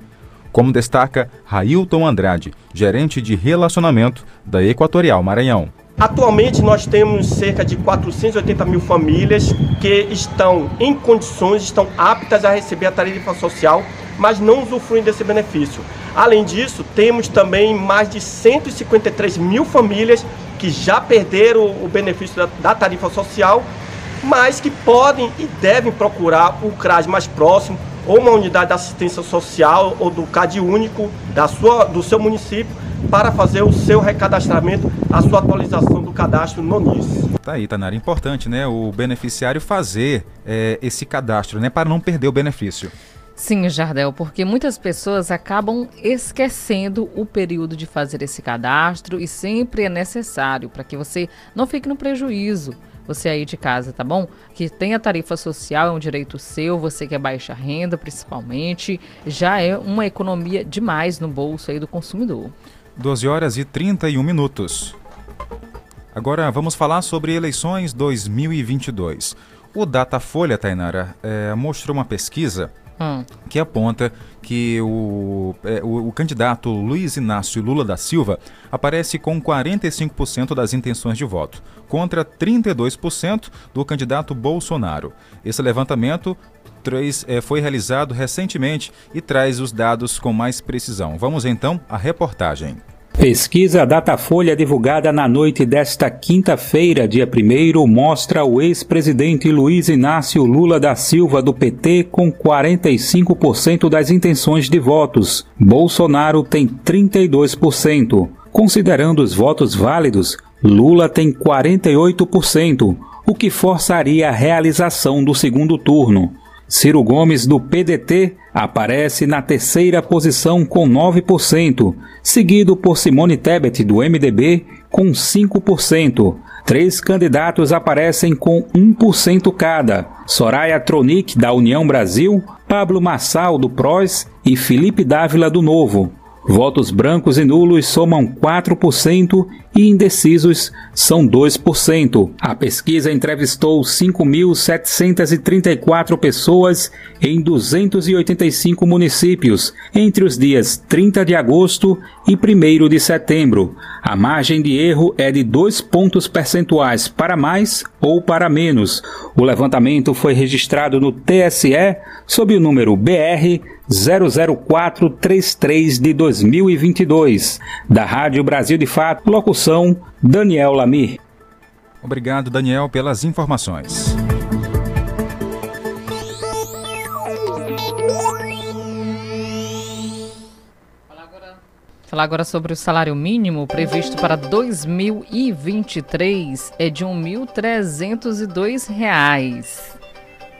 como 0.52 0.72
destaca 0.72 1.30
Railton 1.44 2.06
Andrade, 2.06 2.52
gerente 2.72 3.20
de 3.20 3.34
relacionamento 3.34 4.24
da 4.44 4.62
Equatorial 4.62 5.22
Maranhão. 5.22 5.68
Atualmente 5.98 6.62
nós 6.62 6.86
temos 6.86 7.26
cerca 7.28 7.64
de 7.64 7.74
480 7.74 8.64
mil 8.64 8.80
famílias 8.80 9.52
que 9.80 10.06
estão 10.10 10.70
em 10.78 10.94
condições, 10.94 11.64
estão 11.64 11.88
aptas 11.98 12.44
a 12.44 12.52
receber 12.52 12.86
a 12.86 12.92
tarifa 12.92 13.34
social, 13.34 13.82
mas 14.16 14.38
não 14.38 14.62
usufruem 14.62 15.02
desse 15.02 15.24
benefício. 15.24 15.82
Além 16.14 16.44
disso, 16.44 16.84
temos 16.94 17.26
também 17.26 17.74
mais 17.74 18.08
de 18.08 18.20
153 18.20 19.38
mil 19.38 19.64
famílias 19.64 20.24
que 20.58 20.70
já 20.70 21.00
perderam 21.00 21.64
o 21.66 21.88
benefício 21.88 22.48
da, 22.60 22.74
tarifa 22.74 23.10
social, 23.10 23.62
mas 24.22 24.60
que 24.60 24.70
podem 24.70 25.32
e 25.38 25.46
devem 25.60 25.92
procurar 25.92 26.58
o 26.62 26.70
CRAS 26.72 27.06
mais 27.06 27.26
próximo 27.26 27.78
ou 28.08 28.18
uma 28.18 28.30
unidade 28.30 28.68
de 28.68 28.72
assistência 28.72 29.22
social 29.22 29.94
ou 30.00 30.10
do 30.10 30.22
CAD 30.26 30.58
único 30.58 31.10
da 31.34 31.46
sua, 31.46 31.84
do 31.84 32.02
seu 32.02 32.18
município 32.18 32.74
para 33.10 33.30
fazer 33.30 33.62
o 33.62 33.72
seu 33.72 34.00
recadastramento, 34.00 34.90
a 35.12 35.22
sua 35.22 35.38
atualização 35.38 36.02
do 36.02 36.12
cadastro 36.12 36.62
no 36.62 36.80
NIS. 36.80 37.28
Tá 37.42 37.52
aí, 37.52 37.68
Tanara, 37.68 37.94
importante, 37.94 38.48
né? 38.48 38.66
O 38.66 38.90
beneficiário 38.90 39.60
fazer 39.60 40.24
é, 40.44 40.78
esse 40.82 41.06
cadastro, 41.06 41.60
né? 41.60 41.70
Para 41.70 41.88
não 41.88 42.00
perder 42.00 42.26
o 42.26 42.32
benefício. 42.32 42.90
Sim, 43.36 43.68
Jardel, 43.68 44.12
porque 44.12 44.44
muitas 44.44 44.76
pessoas 44.76 45.30
acabam 45.30 45.86
esquecendo 46.02 47.08
o 47.14 47.24
período 47.24 47.76
de 47.76 47.86
fazer 47.86 48.20
esse 48.20 48.42
cadastro 48.42 49.20
e 49.20 49.28
sempre 49.28 49.84
é 49.84 49.88
necessário 49.88 50.68
para 50.68 50.82
que 50.82 50.96
você 50.96 51.28
não 51.54 51.64
fique 51.64 51.88
no 51.88 51.94
prejuízo 51.94 52.74
você 53.08 53.30
aí 53.30 53.44
de 53.46 53.56
casa, 53.56 53.92
tá 53.92 54.04
bom? 54.04 54.28
Que 54.54 54.68
tem 54.68 54.94
a 54.94 55.00
tarifa 55.00 55.36
social, 55.36 55.88
é 55.88 55.90
um 55.90 55.98
direito 55.98 56.38
seu, 56.38 56.78
você 56.78 57.06
que 57.06 57.14
é 57.14 57.18
baixa 57.18 57.54
renda 57.54 57.96
principalmente, 57.96 59.00
já 59.26 59.60
é 59.60 59.76
uma 59.76 60.06
economia 60.06 60.64
demais 60.64 61.18
no 61.18 61.26
bolso 61.26 61.70
aí 61.70 61.80
do 61.80 61.88
consumidor. 61.88 62.50
12 62.96 63.26
horas 63.26 63.56
e 63.56 63.64
31 63.64 64.22
minutos. 64.22 64.94
Agora 66.14 66.50
vamos 66.50 66.74
falar 66.74 67.00
sobre 67.02 67.34
eleições 67.34 67.92
2022. 67.92 69.34
O 69.74 69.86
Datafolha, 69.86 70.58
Tainara, 70.58 71.14
é, 71.22 71.54
mostrou 71.54 71.94
uma 71.96 72.04
pesquisa 72.04 72.70
hum. 73.00 73.24
que 73.48 73.58
aponta 73.58 74.12
que 74.48 74.80
o, 74.80 75.54
é, 75.62 75.82
o, 75.84 76.08
o, 76.08 76.10
candidato 76.10 76.70
Luiz 76.70 77.18
Inácio 77.18 77.62
Lula 77.62 77.84
da 77.84 77.98
Silva 77.98 78.38
aparece 78.72 79.18
com 79.18 79.38
45% 79.38 80.54
das 80.54 80.72
intenções 80.72 81.18
de 81.18 81.24
voto, 81.26 81.62
contra 81.86 82.24
32% 82.24 83.50
do 83.74 83.84
candidato 83.84 84.34
Bolsonaro. 84.34 85.12
Esse 85.44 85.60
levantamento 85.60 86.34
é, 87.26 87.42
foi 87.42 87.60
realizado 87.60 88.14
recentemente 88.14 88.90
e 89.12 89.20
traz 89.20 89.60
os 89.60 89.70
dados 89.70 90.18
com 90.18 90.32
mais 90.32 90.62
precisão. 90.62 91.18
Vamos 91.18 91.44
então 91.44 91.78
à 91.86 91.98
reportagem. 91.98 92.78
Pesquisa 93.18 93.84
Datafolha 93.84 94.54
divulgada 94.54 95.12
na 95.12 95.26
noite 95.26 95.66
desta 95.66 96.08
quinta-feira, 96.08 97.08
dia 97.08 97.28
1 97.28 97.84
mostra 97.84 98.44
o 98.44 98.62
ex-presidente 98.62 99.50
Luiz 99.50 99.88
Inácio 99.88 100.44
Lula 100.44 100.78
da 100.78 100.94
Silva 100.94 101.42
do 101.42 101.52
PT 101.52 102.04
com 102.12 102.30
45% 102.30 103.88
das 103.88 104.12
intenções 104.12 104.70
de 104.70 104.78
votos. 104.78 105.44
Bolsonaro 105.58 106.44
tem 106.44 106.68
32%. 106.68 108.28
Considerando 108.52 109.20
os 109.20 109.34
votos 109.34 109.74
válidos, 109.74 110.38
Lula 110.62 111.08
tem 111.08 111.32
48%, 111.32 112.96
o 113.26 113.34
que 113.34 113.50
forçaria 113.50 114.28
a 114.28 114.32
realização 114.32 115.24
do 115.24 115.34
segundo 115.34 115.76
turno. 115.76 116.32
Ciro 116.68 117.02
Gomes, 117.02 117.46
do 117.46 117.58
PDT, 117.58 118.36
aparece 118.52 119.26
na 119.26 119.40
terceira 119.40 120.02
posição 120.02 120.66
com 120.66 120.86
9%, 120.86 121.94
seguido 122.22 122.76
por 122.76 122.98
Simone 122.98 123.38
Tebet, 123.38 123.82
do 123.82 123.96
MDB, 123.96 124.66
com 124.90 125.10
5%. 125.10 126.36
Três 126.66 127.00
candidatos 127.00 127.72
aparecem 127.72 128.36
com 128.36 128.62
1% 128.74 129.50
cada: 129.56 130.06
Soraya 130.26 130.78
Tronic, 130.78 131.38
da 131.38 131.50
União 131.54 131.86
Brasil, 131.86 132.44
Pablo 132.68 133.00
Massal, 133.00 133.56
do 133.56 133.70
PROS 133.70 134.26
e 134.44 134.54
Felipe 134.54 135.02
Dávila, 135.02 135.48
do 135.48 135.62
Novo. 135.62 136.12
Votos 136.48 136.90
brancos 136.90 137.36
e 137.36 137.44
nulos 137.44 137.86
somam 137.86 138.26
4% 138.26 139.46
e 139.76 139.86
indecisos 139.86 140.72
são 140.94 141.28
2%. 141.28 142.30
A 142.40 142.54
pesquisa 142.54 143.12
entrevistou 143.12 143.82
5.734 143.82 146.16
pessoas 146.16 146.90
em 147.20 147.42
285 147.42 148.86
municípios 148.86 149.74
entre 149.94 150.24
os 150.24 150.38
dias 150.38 150.82
30 150.88 151.22
de 151.22 151.34
agosto 151.34 151.98
e 152.26 152.34
1 152.34 152.88
de 152.88 152.98
setembro. 152.98 153.76
A 154.02 154.16
margem 154.16 154.62
de 154.62 154.74
erro 154.74 155.14
é 155.18 155.30
de 155.30 155.44
2 155.44 155.82
pontos 155.82 156.26
percentuais 156.26 157.08
para 157.08 157.36
mais 157.36 157.84
ou 158.00 158.22
para 158.22 158.48
menos. 158.48 159.02
O 159.36 159.44
levantamento 159.44 160.14
foi 160.14 160.32
registrado 160.34 161.00
no 161.00 161.10
TSE 161.12 161.96
sob 162.26 162.56
o 162.56 162.60
número 162.60 162.96
BR 162.96 163.60
00433 163.88 165.98
de 165.98 166.12
2022. 166.12 167.58
Da 167.88 168.04
Rádio 168.04 168.44
Brasil 168.44 168.78
de 168.78 168.86
Fato, 168.86 169.28
locução 169.30 169.96
Daniel 170.22 170.72
Lamir. 170.72 171.18
Obrigado, 172.02 172.50
Daniel, 172.50 172.88
pelas 172.88 173.22
informações. 173.24 174.16
Falar 182.08 182.24
agora 182.24 182.44
sobre 182.44 182.72
o 182.72 182.76
salário 182.76 183.14
mínimo 183.14 183.66
previsto 183.66 184.16
para 184.16 184.34
2023 184.34 186.72
é 186.78 186.88
de 186.88 187.04
R$ 187.04 187.10
1.302 187.10 189.98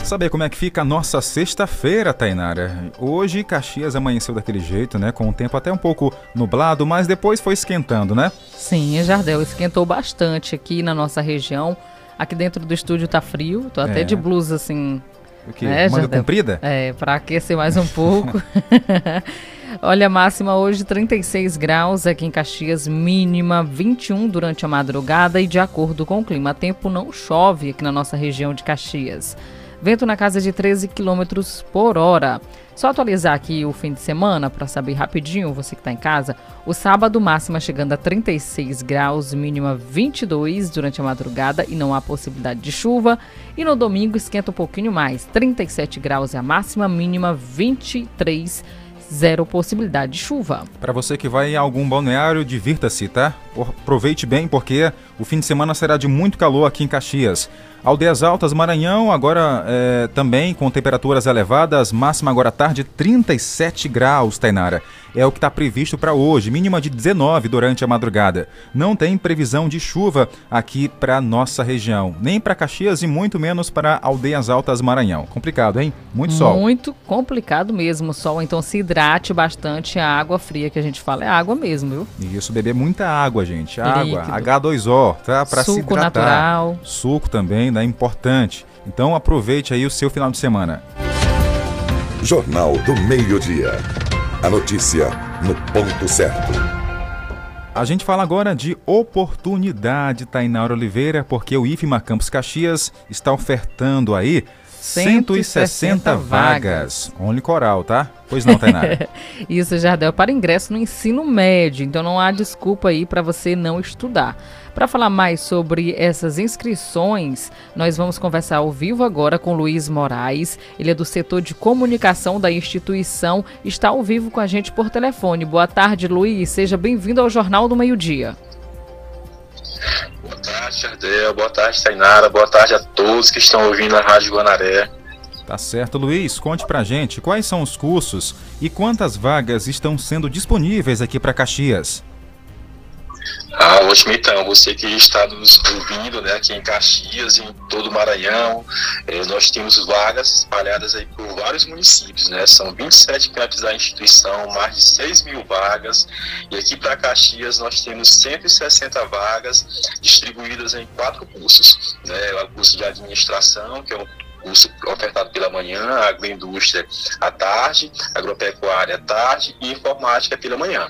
Saber 0.03 0.29
como 0.29 0.43
é 0.43 0.49
que 0.49 0.55
fica 0.55 0.81
a 0.81 0.85
nossa 0.85 1.19
sexta-feira, 1.21 2.13
Tainara? 2.13 2.91
Hoje 2.99 3.43
Caxias 3.43 3.95
amanheceu 3.95 4.35
daquele 4.35 4.59
jeito, 4.59 4.99
né? 4.99 5.11
Com 5.11 5.27
o 5.27 5.33
tempo 5.33 5.57
até 5.57 5.73
um 5.73 5.77
pouco 5.77 6.13
nublado, 6.35 6.85
mas 6.85 7.07
depois 7.07 7.41
foi 7.41 7.55
esquentando, 7.55 8.13
né? 8.13 8.31
Sim, 8.55 9.01
Jardel 9.03 9.41
esquentou 9.41 9.83
bastante 9.87 10.53
aqui 10.53 10.83
na 10.83 10.93
nossa 10.93 11.19
região. 11.19 11.75
Aqui 12.15 12.35
dentro 12.35 12.63
do 12.63 12.71
estúdio 12.71 13.07
tá 13.07 13.19
frio, 13.19 13.71
tô 13.73 13.81
até 13.81 14.01
é. 14.01 14.03
de 14.03 14.15
blusa 14.15 14.57
assim. 14.57 15.01
O 15.47 15.53
quê? 15.53 15.65
Né, 15.65 15.87
Manga 15.89 16.01
Jardel? 16.01 16.19
comprida? 16.19 16.59
É, 16.61 16.93
para 16.93 17.15
aquecer 17.15 17.55
mais 17.55 17.77
um 17.77 17.85
pouco. 17.87 18.41
Olha, 19.81 20.07
máxima 20.07 20.55
hoje 20.55 20.83
36 20.83 21.57
graus 21.57 22.07
aqui 22.07 22.25
em 22.25 22.31
Caxias, 22.31 22.87
mínima 22.87 23.63
21 23.63 24.27
durante 24.27 24.63
a 24.63 24.67
madrugada 24.67 25.41
e 25.41 25.47
de 25.47 25.59
acordo 25.59 26.05
com 26.05 26.19
o 26.19 26.23
clima, 26.25 26.53
tempo 26.53 26.89
não 26.89 27.11
chove 27.11 27.71
aqui 27.71 27.83
na 27.83 27.91
nossa 27.91 28.15
região 28.15 28.53
de 28.53 28.63
Caxias. 28.63 29.35
Vento 29.85 30.03
na 30.03 30.17
casa 30.17 30.41
de 30.41 30.51
13 30.51 30.87
km 30.87 31.21
por 31.71 31.95
hora. 31.95 32.41
Só 32.75 32.87
atualizar 32.87 33.35
aqui 33.35 33.63
o 33.63 33.71
fim 33.71 33.93
de 33.93 33.99
semana 33.99 34.49
para 34.49 34.65
saber 34.65 34.93
rapidinho, 34.93 35.53
você 35.53 35.75
que 35.75 35.81
está 35.81 35.91
em 35.91 35.95
casa. 35.95 36.35
O 36.65 36.73
sábado, 36.73 37.21
máxima 37.21 37.59
chegando 37.59 37.93
a 37.93 37.97
36 37.97 38.81
graus, 38.81 39.31
mínima 39.35 39.75
22 39.75 40.71
durante 40.71 40.99
a 40.99 41.03
madrugada 41.03 41.67
e 41.69 41.75
não 41.75 41.93
há 41.93 42.01
possibilidade 42.01 42.61
de 42.61 42.71
chuva. 42.71 43.19
E 43.55 43.63
no 43.63 43.75
domingo 43.75 44.17
esquenta 44.17 44.49
um 44.49 44.55
pouquinho 44.55 44.91
mais, 44.91 45.25
37 45.25 45.99
graus 45.99 46.33
é 46.33 46.39
a 46.39 46.41
máxima, 46.41 46.89
mínima 46.89 47.35
23 47.35 48.63
graus 48.63 48.85
zero 49.11 49.45
possibilidade 49.45 50.13
de 50.13 50.19
chuva. 50.19 50.63
Para 50.79 50.93
você 50.93 51.17
que 51.17 51.29
vai 51.29 51.51
em 51.51 51.55
algum 51.55 51.87
balneário, 51.87 52.43
divirta-se, 52.43 53.07
tá? 53.07 53.33
Aproveite 53.57 54.25
bem 54.25 54.47
porque 54.47 54.91
o 55.19 55.25
fim 55.25 55.39
de 55.39 55.45
semana 55.45 55.73
será 55.73 55.97
de 55.97 56.07
muito 56.07 56.37
calor 56.37 56.65
aqui 56.65 56.83
em 56.83 56.87
Caxias. 56.87 57.49
Aldeias 57.85 58.23
Altas, 58.23 58.51
Maranhão, 58.51 59.11
agora 59.11 59.63
é, 59.67 60.09
também 60.13 60.55
com 60.55 60.71
temperaturas 60.71 61.27
elevadas, 61.27 61.91
máxima 61.91 62.31
agora 62.31 62.49
à 62.49 62.51
tarde 62.51 62.83
37 62.83 63.87
graus, 63.87 64.39
Tainara. 64.39 64.81
É 65.15 65.23
o 65.25 65.31
que 65.31 65.37
está 65.37 65.49
previsto 65.51 65.97
para 65.97 66.13
hoje, 66.13 66.51
mínima 66.51 66.81
de 66.81 66.89
19 66.89 67.47
durante 67.47 67.83
a 67.83 67.87
madrugada. 67.87 68.49
Não 68.73 68.95
tem 68.95 69.17
previsão 69.17 69.69
de 69.69 69.79
chuva 69.79 70.27
aqui 70.49 70.89
para 70.89 71.21
nossa 71.21 71.63
região, 71.63 72.15
nem 72.19 72.39
para 72.39 72.55
Caxias 72.55 73.03
e 73.03 73.07
muito 73.07 73.39
menos 73.39 73.69
para 73.69 73.99
Aldeias 74.01 74.49
Altas, 74.49 74.81
Maranhão. 74.81 75.27
Complicado, 75.27 75.79
hein? 75.79 75.93
Muito 76.13 76.33
sol. 76.33 76.59
Muito 76.59 76.93
complicado 77.05 77.71
mesmo, 77.71 78.13
sol. 78.13 78.41
Então 78.41 78.61
se 78.63 78.79
hidrate 78.79 79.31
bastante. 79.31 79.99
A 79.99 80.09
água 80.09 80.39
fria 80.39 80.71
que 80.71 80.79
a 80.79 80.81
gente 80.81 80.99
fala 80.99 81.23
é 81.23 81.29
água 81.29 81.55
mesmo, 81.55 81.89
viu? 81.91 82.07
Isso, 82.33 82.51
beber 82.51 82.73
muita 82.73 83.07
água, 83.07 83.45
gente. 83.45 83.79
Água, 83.79 84.03
Líquido. 84.03 84.31
H2O, 84.31 85.04
tá? 85.13 85.45
Para 85.45 85.63
se 85.63 85.79
hidratar. 85.79 86.03
natural. 86.03 86.79
Suco 86.83 87.29
também 87.29 87.71
é 87.77 87.83
importante. 87.83 88.65
Então 88.87 89.15
aproveite 89.15 89.73
aí 89.73 89.85
o 89.85 89.91
seu 89.91 90.09
final 90.09 90.31
de 90.31 90.37
semana. 90.37 90.83
Jornal 92.21 92.73
do 92.79 92.95
Meio-Dia. 93.01 93.71
A 94.41 94.49
notícia 94.49 95.09
no 95.43 95.55
ponto 95.71 96.07
certo. 96.07 96.51
A 97.73 97.83
gente 97.83 98.05
fala 98.05 98.23
agora 98.23 98.55
de 98.55 98.77
oportunidade, 98.85 100.25
Tainara 100.25 100.73
Oliveira, 100.73 101.25
porque 101.25 101.57
o 101.57 101.67
IFMA 101.67 101.99
Campus 101.99 102.29
Caxias 102.29 102.91
está 103.09 103.33
ofertando 103.33 104.15
aí 104.15 104.45
160 104.85 106.15
vagas. 106.15 107.11
Only 107.19 107.41
coral, 107.41 107.83
tá? 107.83 108.09
Pois 108.29 108.45
não, 108.45 108.57
Tainara. 108.57 109.09
Isso, 109.49 109.77
Jardel, 109.77 110.13
para 110.13 110.31
ingresso 110.31 110.71
no 110.71 110.79
ensino 110.79 111.25
médio. 111.25 111.83
Então 111.83 112.03
não 112.03 112.19
há 112.19 112.31
desculpa 112.31 112.89
aí 112.89 113.05
para 113.05 113.21
você 113.21 113.55
não 113.55 113.79
estudar. 113.79 114.37
Para 114.75 114.89
falar 114.89 115.09
mais 115.09 115.39
sobre 115.39 115.95
essas 115.97 116.37
inscrições, 116.37 117.49
nós 117.73 117.95
vamos 117.95 118.19
conversar 118.19 118.57
ao 118.57 118.73
vivo 118.73 119.05
agora 119.05 119.39
com 119.39 119.55
Luiz 119.55 119.87
Moraes. 119.87 120.59
Ele 120.77 120.91
é 120.91 120.93
do 120.93 121.05
setor 121.05 121.41
de 121.41 121.55
comunicação 121.55 122.41
da 122.41 122.51
instituição, 122.51 123.45
está 123.63 123.87
ao 123.87 124.03
vivo 124.03 124.29
com 124.29 124.41
a 124.41 124.45
gente 124.45 124.73
por 124.73 124.89
telefone. 124.89 125.45
Boa 125.45 125.65
tarde, 125.65 126.09
Luiz. 126.09 126.49
Seja 126.49 126.75
bem-vindo 126.75 127.21
ao 127.21 127.29
Jornal 127.29 127.69
do 127.69 127.75
Meio-Dia. 127.75 128.35
Boa 130.21 130.35
tarde, 130.41 130.81
Jardel. 130.81 131.33
Boa 131.33 131.49
tarde, 131.49 131.81
Tainara. 131.81 132.29
Boa 132.29 132.47
tarde 132.47 132.73
a 132.73 132.79
todos 132.79 133.31
que 133.31 133.39
estão 133.39 133.67
ouvindo 133.67 133.95
a 133.95 134.01
Rádio 134.01 134.33
Guanaré. 134.33 134.91
Tá 135.47 135.57
certo, 135.57 135.97
Luiz. 135.97 136.37
Conte 136.37 136.67
pra 136.67 136.83
gente 136.83 137.21
quais 137.21 137.45
são 137.45 137.61
os 137.61 137.77
cursos 137.77 138.35
e 138.59 138.69
quantas 138.69 139.15
vagas 139.15 139.67
estão 139.67 139.97
sendo 139.97 140.29
disponíveis 140.29 141.01
aqui 141.01 141.17
para 141.17 141.33
Caxias. 141.33 142.03
Ah, 143.53 143.79
ótimo 143.83 144.13
então. 144.13 144.43
Você 144.45 144.75
que 144.75 144.87
está 144.87 145.25
nos 145.27 145.59
ouvindo, 145.73 146.21
né, 146.21 146.33
aqui 146.33 146.53
em 146.53 146.61
Caxias, 146.61 147.37
em 147.37 147.53
todo 147.69 147.89
o 147.89 147.93
Maranhão, 147.93 148.65
eh, 149.07 149.23
nós 149.25 149.49
temos 149.49 149.83
vagas 149.85 150.39
espalhadas 150.39 150.95
aí 150.95 151.05
por 151.07 151.27
vários 151.35 151.65
municípios, 151.65 152.29
né? 152.29 152.45
São 152.45 152.73
27 152.73 153.29
campos 153.29 153.61
da 153.61 153.73
instituição, 153.73 154.47
mais 154.49 154.75
de 154.75 154.81
6 154.81 155.23
mil 155.23 155.43
vagas. 155.45 156.07
E 156.51 156.57
aqui 156.57 156.75
para 156.75 156.97
Caxias 156.97 157.59
nós 157.59 157.81
temos 157.81 158.09
160 158.09 159.05
vagas 159.05 159.65
distribuídas 160.01 160.73
em 160.73 160.85
quatro 160.95 161.25
cursos, 161.25 161.97
né? 162.05 162.33
O 162.43 162.47
curso 162.49 162.77
de 162.77 162.83
administração, 162.83 163.83
que 163.83 163.93
é 163.93 163.97
um 163.97 164.24
curso 164.45 164.69
ofertado 164.85 165.31
pela 165.31 165.49
manhã, 165.49 165.83
agroindústria 166.01 166.85
à 167.19 167.31
tarde, 167.31 167.91
agropecuária 168.13 168.95
à 168.95 168.99
tarde 168.99 169.55
e 169.59 169.71
informática 169.71 170.37
pela 170.37 170.55
manhã. 170.55 170.87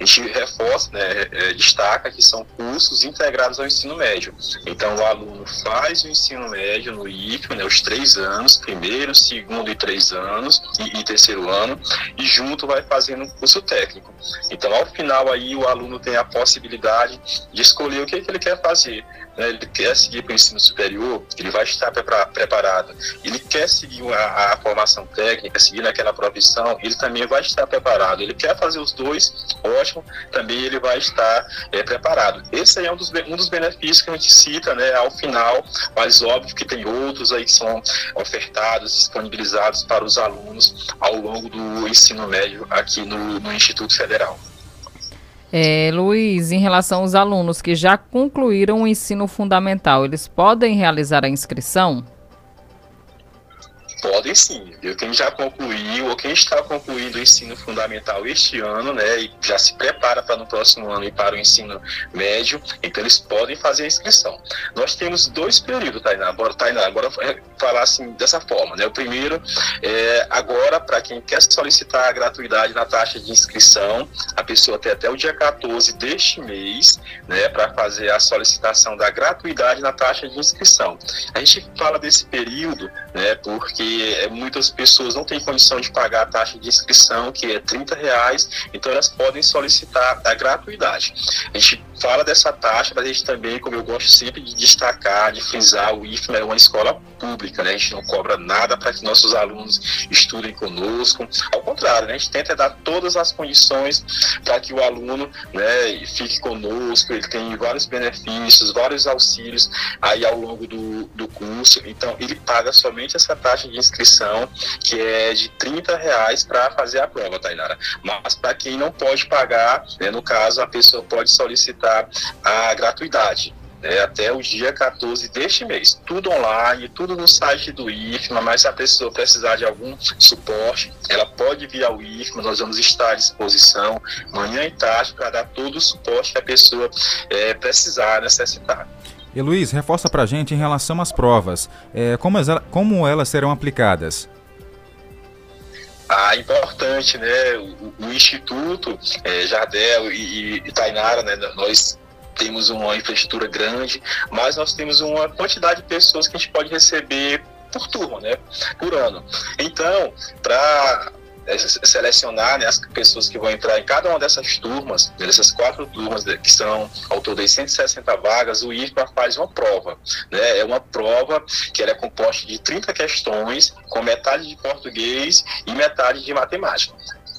A 0.00 0.04
gente 0.04 0.22
reforça, 0.32 0.90
né, 0.92 1.28
é, 1.30 1.54
destaca 1.54 2.10
que 2.10 2.20
são 2.20 2.44
cursos 2.56 3.04
integrados 3.04 3.60
ao 3.60 3.66
ensino 3.66 3.96
médio. 3.96 4.34
Então, 4.66 4.96
o 4.96 5.04
aluno 5.04 5.44
faz 5.62 6.02
o 6.02 6.08
ensino 6.08 6.48
médio 6.48 6.92
no 6.92 7.06
IFE, 7.06 7.54
né, 7.54 7.64
os 7.64 7.80
três 7.80 8.16
anos, 8.16 8.56
primeiro, 8.56 9.14
segundo 9.14 9.70
e 9.70 9.76
três 9.76 10.12
anos, 10.12 10.60
e, 10.80 10.98
e 10.98 11.04
terceiro 11.04 11.48
ano, 11.48 11.78
e 12.18 12.26
junto 12.26 12.66
vai 12.66 12.82
fazendo 12.82 13.22
um 13.22 13.28
curso 13.28 13.62
técnico. 13.62 14.12
Então, 14.50 14.74
ao 14.74 14.86
final 14.86 15.30
aí, 15.30 15.54
o 15.54 15.68
aluno 15.68 16.00
tem 16.00 16.16
a 16.16 16.24
possibilidade 16.24 17.20
de 17.52 17.62
escolher 17.62 18.02
o 18.02 18.06
que, 18.06 18.20
que 18.20 18.30
ele 18.30 18.38
quer 18.38 18.60
fazer 18.60 19.04
né, 19.36 19.48
ele 19.50 19.66
quer 19.66 19.94
seguir 19.94 20.22
para 20.22 20.32
o 20.32 20.34
ensino 20.34 20.58
superior, 20.58 21.22
ele 21.36 21.50
vai 21.50 21.64
estar 21.64 21.90
preparado. 21.90 22.94
Ele 23.24 23.38
quer 23.38 23.68
seguir 23.68 24.02
a, 24.12 24.52
a, 24.52 24.56
formação 24.58 25.06
técnica, 25.06 25.58
seguir 25.58 25.82
naquela 25.82 26.12
profissão, 26.12 26.78
ele 26.82 26.94
também 26.96 27.26
vai 27.26 27.40
estar 27.40 27.66
preparado. 27.66 28.22
Ele 28.22 28.34
quer 28.34 28.56
fazer 28.58 28.78
os 28.78 28.92
dois, 28.92 29.46
ótimo, 29.62 30.04
também 30.32 30.58
ele 30.62 30.80
vai 30.80 30.98
estar 30.98 31.46
é, 31.72 31.82
preparado. 31.82 32.42
Esse 32.52 32.78
aí 32.78 32.86
é 32.86 32.92
um 32.92 32.96
dos, 32.96 33.10
um 33.10 33.36
dos 33.36 33.48
benefícios 33.48 34.02
que 34.02 34.10
a 34.10 34.12
gente 34.14 34.32
cita 34.32 34.74
né, 34.74 34.94
ao 34.94 35.10
final, 35.10 35.64
mas 35.94 36.22
óbvio 36.22 36.54
que 36.54 36.64
tem 36.64 36.84
outros 36.86 37.32
aí 37.32 37.44
que 37.44 37.52
são 37.52 37.82
ofertados, 38.14 38.94
disponibilizados 38.96 39.84
para 39.84 40.04
os 40.04 40.18
alunos 40.18 40.88
ao 41.00 41.16
longo 41.16 41.48
do 41.48 41.88
ensino 41.88 42.26
médio 42.26 42.66
aqui 42.70 43.02
no, 43.02 43.40
no 43.40 43.52
Instituto 43.52 43.94
Federal. 43.94 44.38
É, 45.52 45.90
Luiz, 45.92 46.50
em 46.50 46.58
relação 46.58 47.00
aos 47.00 47.14
alunos 47.14 47.62
que 47.62 47.74
já 47.74 47.96
concluíram 47.96 48.82
o 48.82 48.86
ensino 48.86 49.26
fundamental, 49.26 50.04
eles 50.04 50.26
podem 50.26 50.74
realizar 50.74 51.24
a 51.24 51.28
inscrição? 51.28 52.04
Podem 54.00 54.34
sim, 54.34 54.74
viu? 54.80 54.94
Quem 54.96 55.12
já 55.12 55.30
concluiu 55.30 56.08
ou 56.08 56.16
quem 56.16 56.32
está 56.32 56.62
concluindo 56.62 57.18
o 57.18 57.20
ensino 57.20 57.56
fundamental 57.56 58.26
este 58.26 58.60
ano, 58.60 58.92
né, 58.92 59.20
e 59.20 59.32
já 59.40 59.58
se 59.58 59.74
prepara 59.74 60.22
para 60.22 60.36
no 60.36 60.46
próximo 60.46 60.90
ano 60.90 61.04
ir 61.04 61.12
para 61.12 61.34
o 61.34 61.38
ensino 61.38 61.80
médio, 62.12 62.60
então 62.82 63.02
eles 63.02 63.18
podem 63.18 63.56
fazer 63.56 63.84
a 63.84 63.86
inscrição. 63.86 64.40
Nós 64.74 64.94
temos 64.94 65.28
dois 65.28 65.58
períodos, 65.58 66.02
Tainá, 66.02 66.28
agora, 66.28 66.54
Tainá, 66.54 66.86
agora 66.86 67.10
falar 67.58 67.82
assim 67.82 68.12
dessa 68.12 68.40
forma, 68.40 68.76
né? 68.76 68.86
O 68.86 68.90
primeiro 68.90 69.42
é 69.82 70.26
agora 70.30 70.78
para 70.78 71.00
quem 71.00 71.20
quer 71.20 71.40
solicitar 71.42 72.08
a 72.08 72.12
gratuidade 72.12 72.74
na 72.74 72.84
taxa 72.84 73.18
de 73.18 73.30
inscrição, 73.30 74.08
a 74.36 74.44
pessoa 74.44 74.78
tem 74.78 74.92
até 74.92 75.08
o 75.08 75.16
dia 75.16 75.32
14 75.32 75.94
deste 75.94 76.40
mês, 76.40 77.00
né, 77.26 77.48
para 77.48 77.72
fazer 77.72 78.10
a 78.10 78.20
solicitação 78.20 78.96
da 78.96 79.10
gratuidade 79.10 79.80
na 79.80 79.92
taxa 79.92 80.28
de 80.28 80.38
inscrição. 80.38 80.98
A 81.34 81.38
gente 81.38 81.66
fala 81.78 81.98
desse 81.98 82.26
período, 82.26 82.90
né, 83.14 83.34
porque 83.36 83.95
é, 84.02 84.28
muitas 84.28 84.70
pessoas 84.70 85.14
não 85.14 85.24
têm 85.24 85.40
condição 85.40 85.80
de 85.80 85.90
pagar 85.90 86.22
a 86.22 86.26
taxa 86.26 86.58
de 86.58 86.68
inscrição, 86.68 87.32
que 87.32 87.46
é 87.52 87.60
30 87.60 87.94
reais, 87.94 88.68
então 88.72 88.92
elas 88.92 89.08
podem 89.08 89.42
solicitar 89.42 90.20
a 90.24 90.34
gratuidade. 90.34 91.14
A 91.52 91.58
gente 91.58 91.84
fala 92.00 92.24
dessa 92.24 92.52
taxa, 92.52 92.92
mas 92.94 93.04
a 93.04 93.08
gente 93.08 93.24
também, 93.24 93.58
como 93.58 93.76
eu 93.76 93.82
gosto 93.82 94.08
sempre 94.10 94.40
de 94.40 94.54
destacar, 94.54 95.32
de 95.32 95.40
frisar, 95.40 95.94
o 95.94 96.04
IFMA 96.04 96.38
é 96.38 96.44
uma 96.44 96.56
escola 96.56 97.00
pública, 97.18 97.62
né? 97.62 97.70
a 97.70 97.76
gente 97.76 97.92
não 97.92 98.04
cobra 98.04 98.36
nada 98.36 98.76
para 98.76 98.92
que 98.92 99.02
nossos 99.02 99.34
alunos 99.34 100.06
estudem 100.10 100.52
conosco, 100.52 101.26
ao 101.52 101.62
contrário, 101.62 102.08
né? 102.08 102.14
a 102.14 102.18
gente 102.18 102.30
tenta 102.30 102.54
dar 102.54 102.70
todas 102.84 103.16
as 103.16 103.32
condições 103.32 104.04
para 104.44 104.60
que 104.60 104.72
o 104.72 104.82
aluno 104.82 105.30
né, 105.52 106.06
fique 106.06 106.40
conosco, 106.40 107.12
ele 107.12 107.26
tem 107.28 107.56
vários 107.56 107.86
benefícios, 107.86 108.72
vários 108.72 109.06
auxílios 109.06 109.70
aí 110.00 110.24
ao 110.24 110.38
longo 110.38 110.66
do, 110.66 111.04
do 111.14 111.28
curso, 111.28 111.80
então 111.86 112.16
ele 112.18 112.34
paga 112.34 112.72
somente 112.72 113.16
essa 113.16 113.34
taxa 113.34 113.68
de 113.68 113.75
inscrição, 113.78 114.48
que 114.80 115.00
é 115.00 115.32
de 115.32 115.48
30 115.50 115.96
reais 115.96 116.44
para 116.44 116.70
fazer 116.70 117.00
a 117.00 117.06
prova, 117.06 117.38
Tainara. 117.38 117.78
Mas 118.02 118.34
para 118.34 118.54
quem 118.54 118.76
não 118.76 118.90
pode 118.90 119.26
pagar, 119.26 119.84
né, 120.00 120.10
no 120.10 120.22
caso, 120.22 120.60
a 120.60 120.66
pessoa 120.66 121.02
pode 121.02 121.30
solicitar 121.30 122.08
a 122.42 122.74
gratuidade. 122.74 123.54
É, 123.82 124.00
até 124.00 124.32
o 124.32 124.40
dia 124.40 124.72
14 124.72 125.28
deste 125.28 125.64
mês. 125.64 126.00
Tudo 126.06 126.30
online, 126.30 126.88
tudo 126.88 127.14
no 127.14 127.28
site 127.28 127.70
do 127.70 127.90
IFMA, 127.90 128.40
mas 128.40 128.62
se 128.62 128.68
a 128.68 128.72
pessoa 128.72 129.12
precisar 129.12 129.56
de 129.56 129.66
algum 129.66 129.96
suporte, 130.18 130.92
ela 131.10 131.26
pode 131.26 131.66
vir 131.66 131.84
ao 131.84 132.00
IFMA, 132.00 132.42
nós 132.42 132.58
vamos 132.58 132.78
estar 132.78 133.10
à 133.10 133.14
disposição 133.14 134.00
manhã 134.32 134.64
e 134.64 134.70
tarde 134.70 135.12
para 135.12 135.30
dar 135.30 135.44
todo 135.48 135.76
o 135.76 135.80
suporte 135.80 136.32
que 136.32 136.38
a 136.38 136.42
pessoa 136.42 136.90
é, 137.30 137.52
precisar, 137.54 138.22
necessitar. 138.22 138.88
E 139.36 139.42
Luiz, 139.42 139.70
reforça 139.70 140.08
para 140.08 140.22
a 140.22 140.26
gente 140.26 140.54
em 140.54 140.56
relação 140.56 140.98
às 140.98 141.12
provas. 141.12 141.68
É, 141.92 142.16
como, 142.16 142.38
as, 142.38 142.46
como 142.70 143.06
elas 143.06 143.28
serão 143.28 143.50
aplicadas? 143.50 144.30
Ah, 146.08 146.34
importante, 146.34 147.18
né? 147.18 147.58
O, 147.58 148.06
o 148.06 148.12
Instituto 148.14 148.98
é, 149.24 149.42
Jardel 149.42 150.10
e, 150.10 150.62
e 150.64 150.72
Tainara, 150.72 151.22
né? 151.22 151.36
Nós 151.54 151.98
temos 152.34 152.70
uma 152.70 152.96
infraestrutura 152.96 153.46
grande, 153.46 154.02
mas 154.30 154.56
nós 154.56 154.72
temos 154.72 155.02
uma 155.02 155.28
quantidade 155.28 155.82
de 155.82 155.86
pessoas 155.86 156.26
que 156.26 156.34
a 156.34 156.40
gente 156.40 156.50
pode 156.50 156.70
receber 156.70 157.44
por 157.70 157.88
turma, 157.88 158.18
né? 158.20 158.38
Por 158.78 158.94
ano. 158.94 159.22
Então, 159.58 160.14
para 160.42 161.12
selecionar 161.84 162.58
né, 162.58 162.66
as 162.66 162.78
pessoas 162.78 163.28
que 163.28 163.38
vão 163.38 163.50
entrar 163.50 163.78
em 163.78 163.84
cada 163.84 164.08
uma 164.10 164.18
dessas 164.18 164.58
turmas, 164.58 165.12
dessas 165.18 165.52
quatro 165.52 165.86
turmas 165.86 166.24
que 166.24 166.50
são 166.50 166.90
ao 167.10 167.20
todo 167.20 167.40
de 167.40 167.48
160 167.48 168.16
vagas, 168.16 168.62
o 168.62 168.72
IFPA 168.72 169.06
faz 169.14 169.36
uma 169.36 169.48
prova. 169.48 169.98
Né? 170.30 170.58
É 170.58 170.64
uma 170.64 170.80
prova 170.80 171.44
que 171.72 171.82
é 171.82 171.94
composta 171.94 172.46
de 172.46 172.58
30 172.58 172.92
questões, 172.92 173.74
com 173.88 174.02
metade 174.02 174.48
de 174.48 174.56
português 174.56 175.44
e 175.66 175.72
metade 175.72 176.24
de 176.24 176.34
matemática 176.34 176.94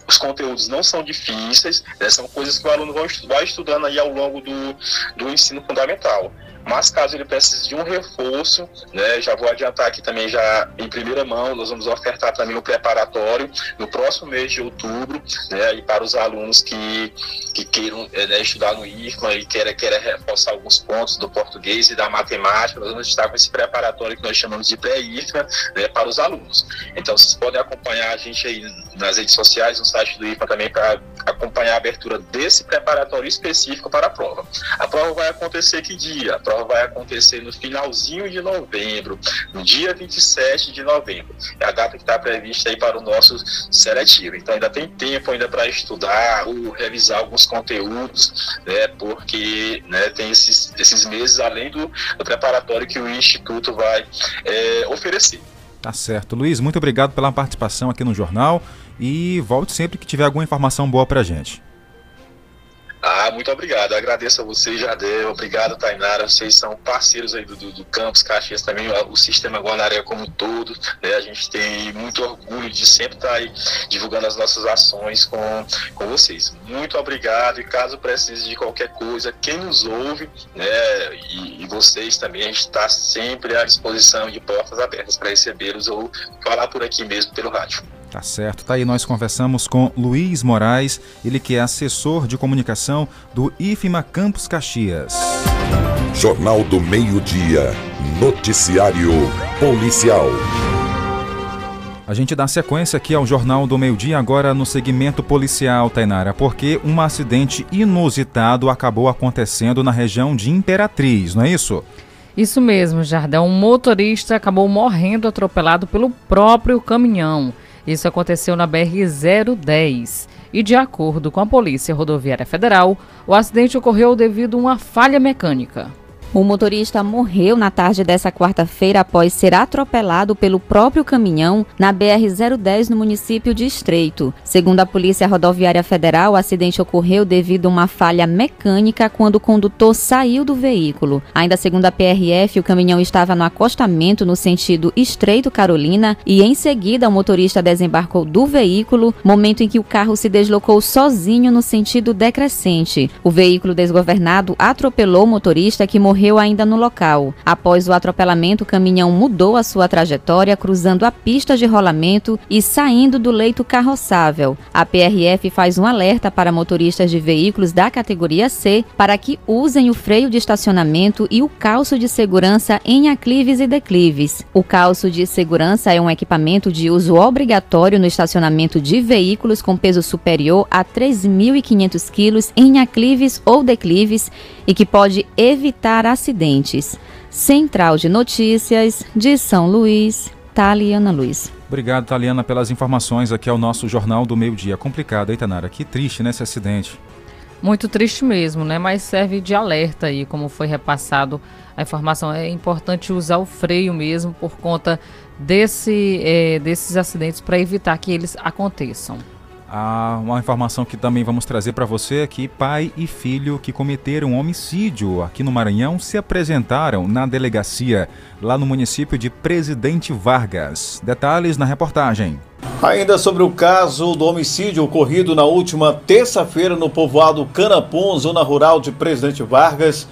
os 0.07 0.17
conteúdos 0.17 0.67
não 0.69 0.81
são 0.81 1.03
difíceis, 1.03 1.83
né, 1.99 2.09
são 2.09 2.27
coisas 2.29 2.57
que 2.57 2.65
o 2.65 2.71
aluno 2.71 2.93
vai 3.27 3.43
estudando 3.43 3.87
aí 3.87 3.99
ao 3.99 4.09
longo 4.09 4.39
do, 4.39 4.73
do 5.17 5.29
ensino 5.29 5.61
fundamental. 5.61 6.31
Mas 6.67 6.89
caso 6.89 7.15
ele 7.15 7.25
precise 7.25 7.69
de 7.69 7.75
um 7.75 7.83
reforço, 7.83 8.69
né, 8.93 9.21
já 9.21 9.35
vou 9.35 9.49
adiantar 9.49 9.87
aqui 9.87 10.01
também 10.01 10.27
já 10.27 10.69
em 10.77 10.89
primeira 10.89 11.23
mão, 11.23 11.55
nós 11.55 11.69
vamos 11.69 11.87
ofertar 11.87 12.33
também 12.33 12.55
o 12.55 12.61
preparatório 12.61 13.49
no 13.79 13.87
próximo 13.87 14.27
mês 14.27 14.51
de 14.51 14.61
outubro, 14.61 15.21
né, 15.49 15.75
e 15.75 15.81
para 15.81 16.03
os 16.03 16.15
alunos 16.15 16.61
que, 16.61 17.13
que 17.53 17.65
queiram 17.65 18.07
é, 18.11 18.27
né, 18.27 18.41
estudar 18.41 18.73
no 18.73 18.85
IFMA 18.85 19.33
e 19.35 19.45
querem 19.45 19.75
queira 19.75 19.99
reforçar 19.99 20.51
alguns 20.51 20.79
pontos 20.79 21.17
do 21.17 21.29
português 21.29 21.89
e 21.89 21.95
da 21.95 22.09
matemática, 22.09 22.79
nós 22.79 22.89
vamos 22.89 23.07
estar 23.07 23.29
com 23.29 23.35
esse 23.35 23.49
preparatório 23.49 24.17
que 24.17 24.23
nós 24.23 24.35
chamamos 24.35 24.67
de 24.67 24.75
pré-IFMA 24.75 25.47
né, 25.75 25.87
para 25.87 26.07
os 26.07 26.19
alunos. 26.19 26.65
Então 26.95 27.17
vocês 27.17 27.35
podem 27.35 27.59
acompanhar 27.59 28.13
a 28.13 28.17
gente 28.17 28.45
aí 28.47 28.63
nas 28.95 29.17
redes 29.17 29.33
sociais, 29.33 29.79
no 29.79 29.85
site 29.85 30.17
do 30.17 30.27
IFMA 30.27 30.47
também 30.47 30.69
para 30.69 30.99
acompanhar 31.31 31.73
a 31.73 31.77
abertura 31.77 32.19
desse 32.19 32.63
preparatório 32.63 33.27
específico 33.27 33.89
para 33.89 34.07
a 34.07 34.09
prova. 34.09 34.45
A 34.79 34.87
prova 34.87 35.13
vai 35.13 35.29
acontecer 35.29 35.81
que 35.81 35.95
dia? 35.95 36.35
A 36.35 36.39
prova 36.39 36.65
vai 36.65 36.83
acontecer 36.83 37.41
no 37.41 37.51
finalzinho 37.51 38.29
de 38.29 38.41
novembro, 38.41 39.19
no 39.53 39.63
dia 39.63 39.93
27 39.93 40.71
de 40.71 40.83
novembro. 40.83 41.35
É 41.59 41.65
a 41.65 41.71
data 41.71 41.97
que 41.97 42.03
está 42.03 42.17
prevista 42.17 42.69
aí 42.69 42.77
para 42.77 42.97
o 42.97 43.01
nosso 43.01 43.37
seletivo. 43.71 44.35
Então 44.35 44.53
ainda 44.53 44.69
tem 44.69 44.87
tempo 44.87 45.31
ainda 45.31 45.47
para 45.47 45.67
estudar 45.67 46.47
ou 46.47 46.71
revisar 46.71 47.19
alguns 47.19 47.45
conteúdos, 47.45 48.59
né, 48.65 48.87
porque 48.87 49.83
né, 49.87 50.09
tem 50.09 50.31
esses, 50.31 50.73
esses 50.77 51.05
meses 51.05 51.39
além 51.39 51.69
do, 51.69 51.91
do 52.17 52.23
preparatório 52.23 52.87
que 52.87 52.99
o 52.99 53.09
Instituto 53.09 53.73
vai 53.73 54.05
é, 54.45 54.87
oferecer. 54.87 55.41
Tá 55.81 55.93
certo. 55.93 56.35
Luiz, 56.35 56.59
muito 56.59 56.77
obrigado 56.77 57.13
pela 57.13 57.31
participação 57.31 57.89
aqui 57.89 58.03
no 58.03 58.13
jornal 58.13 58.61
e 58.99 59.41
volte 59.41 59.71
sempre 59.71 59.97
que 59.97 60.05
tiver 60.05 60.23
alguma 60.23 60.43
informação 60.43 60.89
boa 60.89 61.05
para 61.05 61.23
gente. 61.23 61.61
Ah, 63.01 63.31
muito 63.31 63.51
obrigado. 63.51 63.93
Agradeço 63.93 64.41
a 64.41 64.43
vocês, 64.43 64.79
Jadel. 64.79 65.31
Obrigado, 65.31 65.77
Tainara. 65.77 66.27
Vocês 66.27 66.55
são 66.55 66.75
parceiros 66.75 67.35
aí 67.35 67.45
do, 67.45 67.55
do, 67.55 67.71
do 67.71 67.85
Campus 67.85 68.23
Caxias 68.23 68.63
também, 68.63 68.87
o, 68.89 69.15
sistema 69.15 69.59
Guanaré 69.59 70.01
como 70.01 70.23
um 70.23 70.31
todo. 70.31 70.73
Né? 71.01 71.13
A 71.13 71.21
gente 71.21 71.49
tem 71.49 71.93
muito 71.93 72.23
orgulho 72.23 72.69
de 72.69 72.85
sempre 72.85 73.15
estar 73.15 73.33
aí 73.33 73.51
divulgando 73.87 74.27
as 74.27 74.35
nossas 74.35 74.65
ações 74.65 75.23
com, 75.25 75.65
com 75.93 76.07
vocês. 76.07 76.53
Muito 76.65 76.97
obrigado. 76.97 77.61
E 77.61 77.63
caso 77.63 77.97
precise 77.97 78.49
de 78.49 78.55
qualquer 78.55 78.89
coisa, 78.89 79.31
quem 79.31 79.57
nos 79.57 79.85
ouve, 79.85 80.29
né, 80.55 80.67
e, 81.31 81.63
e 81.63 81.67
vocês 81.67 82.17
também, 82.17 82.41
a 82.41 82.45
gente 82.47 82.59
está 82.59 82.89
sempre 82.89 83.55
à 83.55 83.63
disposição 83.63 84.29
de 84.29 84.39
portas 84.39 84.79
abertas 84.79 85.15
para 85.17 85.29
recebê-los 85.29 85.87
ou 85.87 86.11
falar 86.43 86.67
por 86.67 86.83
aqui 86.83 87.05
mesmo 87.05 87.33
pelo 87.33 87.49
rádio. 87.49 87.83
Tá 88.11 88.21
certo, 88.21 88.63
tá 88.63 88.75
aí 88.75 88.85
nós 88.85 89.03
conversamos 89.03 89.67
com 89.67 89.91
Luiz 89.97 90.41
Moraes, 90.41 90.99
ele 91.25 91.39
que 91.39 91.55
é 91.55 91.59
assessor 91.59 92.25
de 92.25 92.37
comunicação 92.37 93.07
do 93.33 93.51
IFMA 93.59 94.01
Campus 94.01 94.47
Caxias. 94.47 95.13
Jornal 96.13 96.63
do 96.63 96.79
Meio-Dia, 96.79 97.73
noticiário 98.19 99.11
policial. 99.59 100.25
A 102.07 102.13
gente 102.13 102.33
dá 102.33 102.47
sequência 102.47 102.95
aqui 102.95 103.13
ao 103.13 103.25
Jornal 103.25 103.67
do 103.67 103.77
Meio-Dia, 103.77 104.17
agora 104.17 104.53
no 104.53 104.65
segmento 104.65 105.21
policial, 105.21 105.89
Tainara, 105.89 106.33
porque 106.33 106.79
um 106.85 107.01
acidente 107.01 107.67
inusitado 107.69 108.69
acabou 108.69 109.09
acontecendo 109.09 109.83
na 109.83 109.91
região 109.91 110.33
de 110.33 110.49
Imperatriz, 110.49 111.35
não 111.35 111.43
é 111.43 111.49
isso? 111.49 111.83
Isso 112.37 112.61
mesmo, 112.61 113.03
Jardel. 113.03 113.43
Um 113.43 113.51
motorista 113.51 114.37
acabou 114.37 114.69
morrendo 114.69 115.27
atropelado 115.27 115.85
pelo 115.85 116.09
próprio 116.09 116.79
caminhão. 116.79 117.51
Isso 117.87 118.05
aconteceu 118.05 118.57
na 118.57 118.67
BR-010. 118.67 120.27
E, 120.51 120.61
de 120.61 120.75
acordo 120.75 121.31
com 121.31 121.39
a 121.39 121.45
Polícia 121.45 121.95
Rodoviária 121.95 122.45
Federal, 122.45 122.97
o 123.25 123.33
acidente 123.33 123.77
ocorreu 123.77 124.13
devido 124.13 124.57
a 124.57 124.59
uma 124.59 124.77
falha 124.77 125.19
mecânica. 125.19 125.89
O 126.33 126.43
motorista 126.43 127.01
morreu 127.03 127.55
na 127.55 127.71
tarde 127.71 128.03
dessa 128.03 128.29
quarta-feira 128.29 128.99
após 128.99 129.31
ser 129.31 129.53
atropelado 129.53 130.35
pelo 130.35 130.59
próprio 130.59 131.03
caminhão 131.03 131.65
na 131.79 131.93
BR-010 131.93 132.89
no 132.89 132.97
município 132.97 133.53
de 133.53 133.65
Estreito. 133.65 134.33
Segundo 134.43 134.81
a 134.81 134.85
Polícia 134.85 135.25
Rodoviária 135.25 135.81
Federal, 135.83 136.33
o 136.33 136.35
acidente 136.35 136.81
ocorreu 136.81 137.23
devido 137.23 137.67
a 137.67 137.69
uma 137.69 137.87
falha 137.87 138.27
mecânica 138.27 139.09
quando 139.09 139.37
o 139.37 139.39
condutor 139.39 139.95
saiu 139.95 140.43
do 140.43 140.53
veículo. 140.53 141.23
Ainda 141.33 141.55
segundo 141.55 141.85
a 141.85 141.91
PRF, 141.93 142.59
o 142.59 142.63
caminhão 142.63 142.99
estava 142.99 143.33
no 143.33 143.45
acostamento 143.45 144.25
no 144.25 144.35
sentido 144.35 144.91
Estreito 144.97 145.49
Carolina 145.49 146.17
e 146.25 146.43
em 146.43 146.53
seguida 146.53 147.07
o 147.07 147.11
motorista 147.11 147.61
desembarcou 147.61 148.25
do 148.25 148.45
veículo, 148.45 149.15
momento 149.23 149.63
em 149.63 149.69
que 149.69 149.79
o 149.79 149.83
carro 149.83 150.17
se 150.17 150.27
deslocou 150.27 150.81
sozinho 150.81 151.53
no 151.53 151.61
sentido 151.61 152.13
decrescente. 152.13 153.09
O 153.23 153.31
veículo 153.31 153.73
desgovernado 153.73 154.55
atropelou 154.59 155.23
o 155.23 155.27
motorista 155.27 155.87
que 155.87 155.97
morreu 155.97 156.16
morreu 156.17 156.39
ainda 156.39 156.65
no 156.65 156.75
local. 156.75 157.31
Após 157.45 157.87
o 157.87 157.93
atropelamento, 157.93 158.63
o 158.63 158.67
caminhão 158.67 159.11
mudou 159.11 159.55
a 159.55 159.61
sua 159.61 159.87
trajetória, 159.87 160.57
cruzando 160.57 161.05
a 161.05 161.11
pista 161.11 161.55
de 161.55 161.67
rolamento 161.67 162.39
e 162.49 162.59
saindo 162.59 163.19
do 163.19 163.29
leito 163.29 163.63
carroçável. 163.63 164.57
A 164.73 164.83
PRF 164.83 165.51
faz 165.51 165.77
um 165.77 165.85
alerta 165.85 166.31
para 166.31 166.51
motoristas 166.51 167.11
de 167.11 167.19
veículos 167.19 167.71
da 167.71 167.91
categoria 167.91 168.49
C 168.49 168.83
para 168.97 169.15
que 169.15 169.37
usem 169.45 169.91
o 169.91 169.93
freio 169.93 170.27
de 170.27 170.37
estacionamento 170.37 171.27
e 171.29 171.43
o 171.43 171.49
calço 171.49 171.99
de 171.99 172.07
segurança 172.07 172.81
em 172.83 173.09
aclives 173.09 173.59
e 173.59 173.67
declives. 173.67 174.43
O 174.51 174.63
calço 174.63 175.11
de 175.11 175.27
segurança 175.27 175.93
é 175.93 176.01
um 176.01 176.09
equipamento 176.09 176.71
de 176.71 176.89
uso 176.89 177.13
obrigatório 177.15 177.99
no 177.99 178.07
estacionamento 178.07 178.81
de 178.81 179.01
veículos 179.01 179.61
com 179.61 179.77
peso 179.77 180.01
superior 180.01 180.65
a 180.71 180.83
3.500 180.83 182.09
quilos 182.09 182.51
em 182.55 182.79
aclives 182.79 183.39
ou 183.45 183.63
declives 183.63 184.31
e 184.65 184.73
que 184.73 184.85
pode 184.85 185.25
evitar 185.37 186.06
acidentes. 186.07 186.97
Central 187.29 187.97
de 187.97 188.09
Notícias 188.09 189.03
de 189.15 189.37
São 189.37 189.69
Luís, 189.69 190.31
Taliana 190.53 191.11
Luiz. 191.11 191.51
Obrigado, 191.67 192.05
Taliana, 192.05 192.43
pelas 192.43 192.71
informações 192.71 193.31
aqui 193.31 193.49
ao 193.49 193.57
nosso 193.57 193.87
Jornal 193.87 194.25
do 194.25 194.35
Meio 194.35 194.55
Dia. 194.55 194.77
Complicado, 194.77 195.31
hein, 195.31 195.37
Tanara? 195.37 195.69
Que 195.69 195.83
triste, 195.83 196.23
né, 196.23 196.29
esse 196.29 196.41
acidente. 196.41 196.97
Muito 197.61 197.89
triste 197.89 198.23
mesmo, 198.23 198.63
né? 198.63 198.77
Mas 198.79 199.01
serve 199.01 199.41
de 199.41 199.53
alerta 199.53 200.07
aí, 200.07 200.25
como 200.25 200.47
foi 200.47 200.67
repassado 200.67 201.41
a 201.75 201.81
informação. 201.81 202.31
É 202.31 202.47
importante 202.47 203.11
usar 203.11 203.37
o 203.37 203.45
freio 203.45 203.93
mesmo 203.93 204.33
por 204.33 204.57
conta 204.57 204.99
desse, 205.37 206.21
é, 206.23 206.59
desses 206.59 206.95
acidentes 206.95 207.41
para 207.41 207.59
evitar 207.59 207.97
que 207.97 208.11
eles 208.11 208.37
aconteçam. 208.39 209.17
Uma 209.69 210.39
informação 210.39 210.85
que 210.85 210.95
também 210.95 211.23
vamos 211.23 211.43
trazer 211.43 211.73
para 211.73 211.85
você 211.85 212.19
é 212.19 212.27
que 212.27 212.47
pai 212.47 212.91
e 212.95 213.05
filho 213.05 213.59
que 213.59 213.73
cometeram 213.73 214.39
homicídio 214.39 215.21
aqui 215.21 215.43
no 215.43 215.51
Maranhão 215.51 215.99
se 215.99 216.17
apresentaram 216.17 217.05
na 217.07 217.25
delegacia 217.25 218.07
lá 218.41 218.57
no 218.57 218.65
município 218.65 219.17
de 219.17 219.29
Presidente 219.29 220.13
Vargas. 220.13 221.01
Detalhes 221.03 221.57
na 221.57 221.65
reportagem. 221.65 222.39
Ainda 222.81 223.17
sobre 223.17 223.43
o 223.43 223.51
caso 223.51 224.15
do 224.15 224.25
homicídio 224.25 224.83
ocorrido 224.83 225.35
na 225.35 225.43
última 225.43 225.93
terça-feira 225.93 226.75
no 226.75 226.89
povoado 226.89 227.45
Canapum, 227.47 228.17
zona 228.17 228.41
rural 228.43 228.79
de 228.79 228.91
Presidente 228.91 229.43
Vargas, 229.43 230.07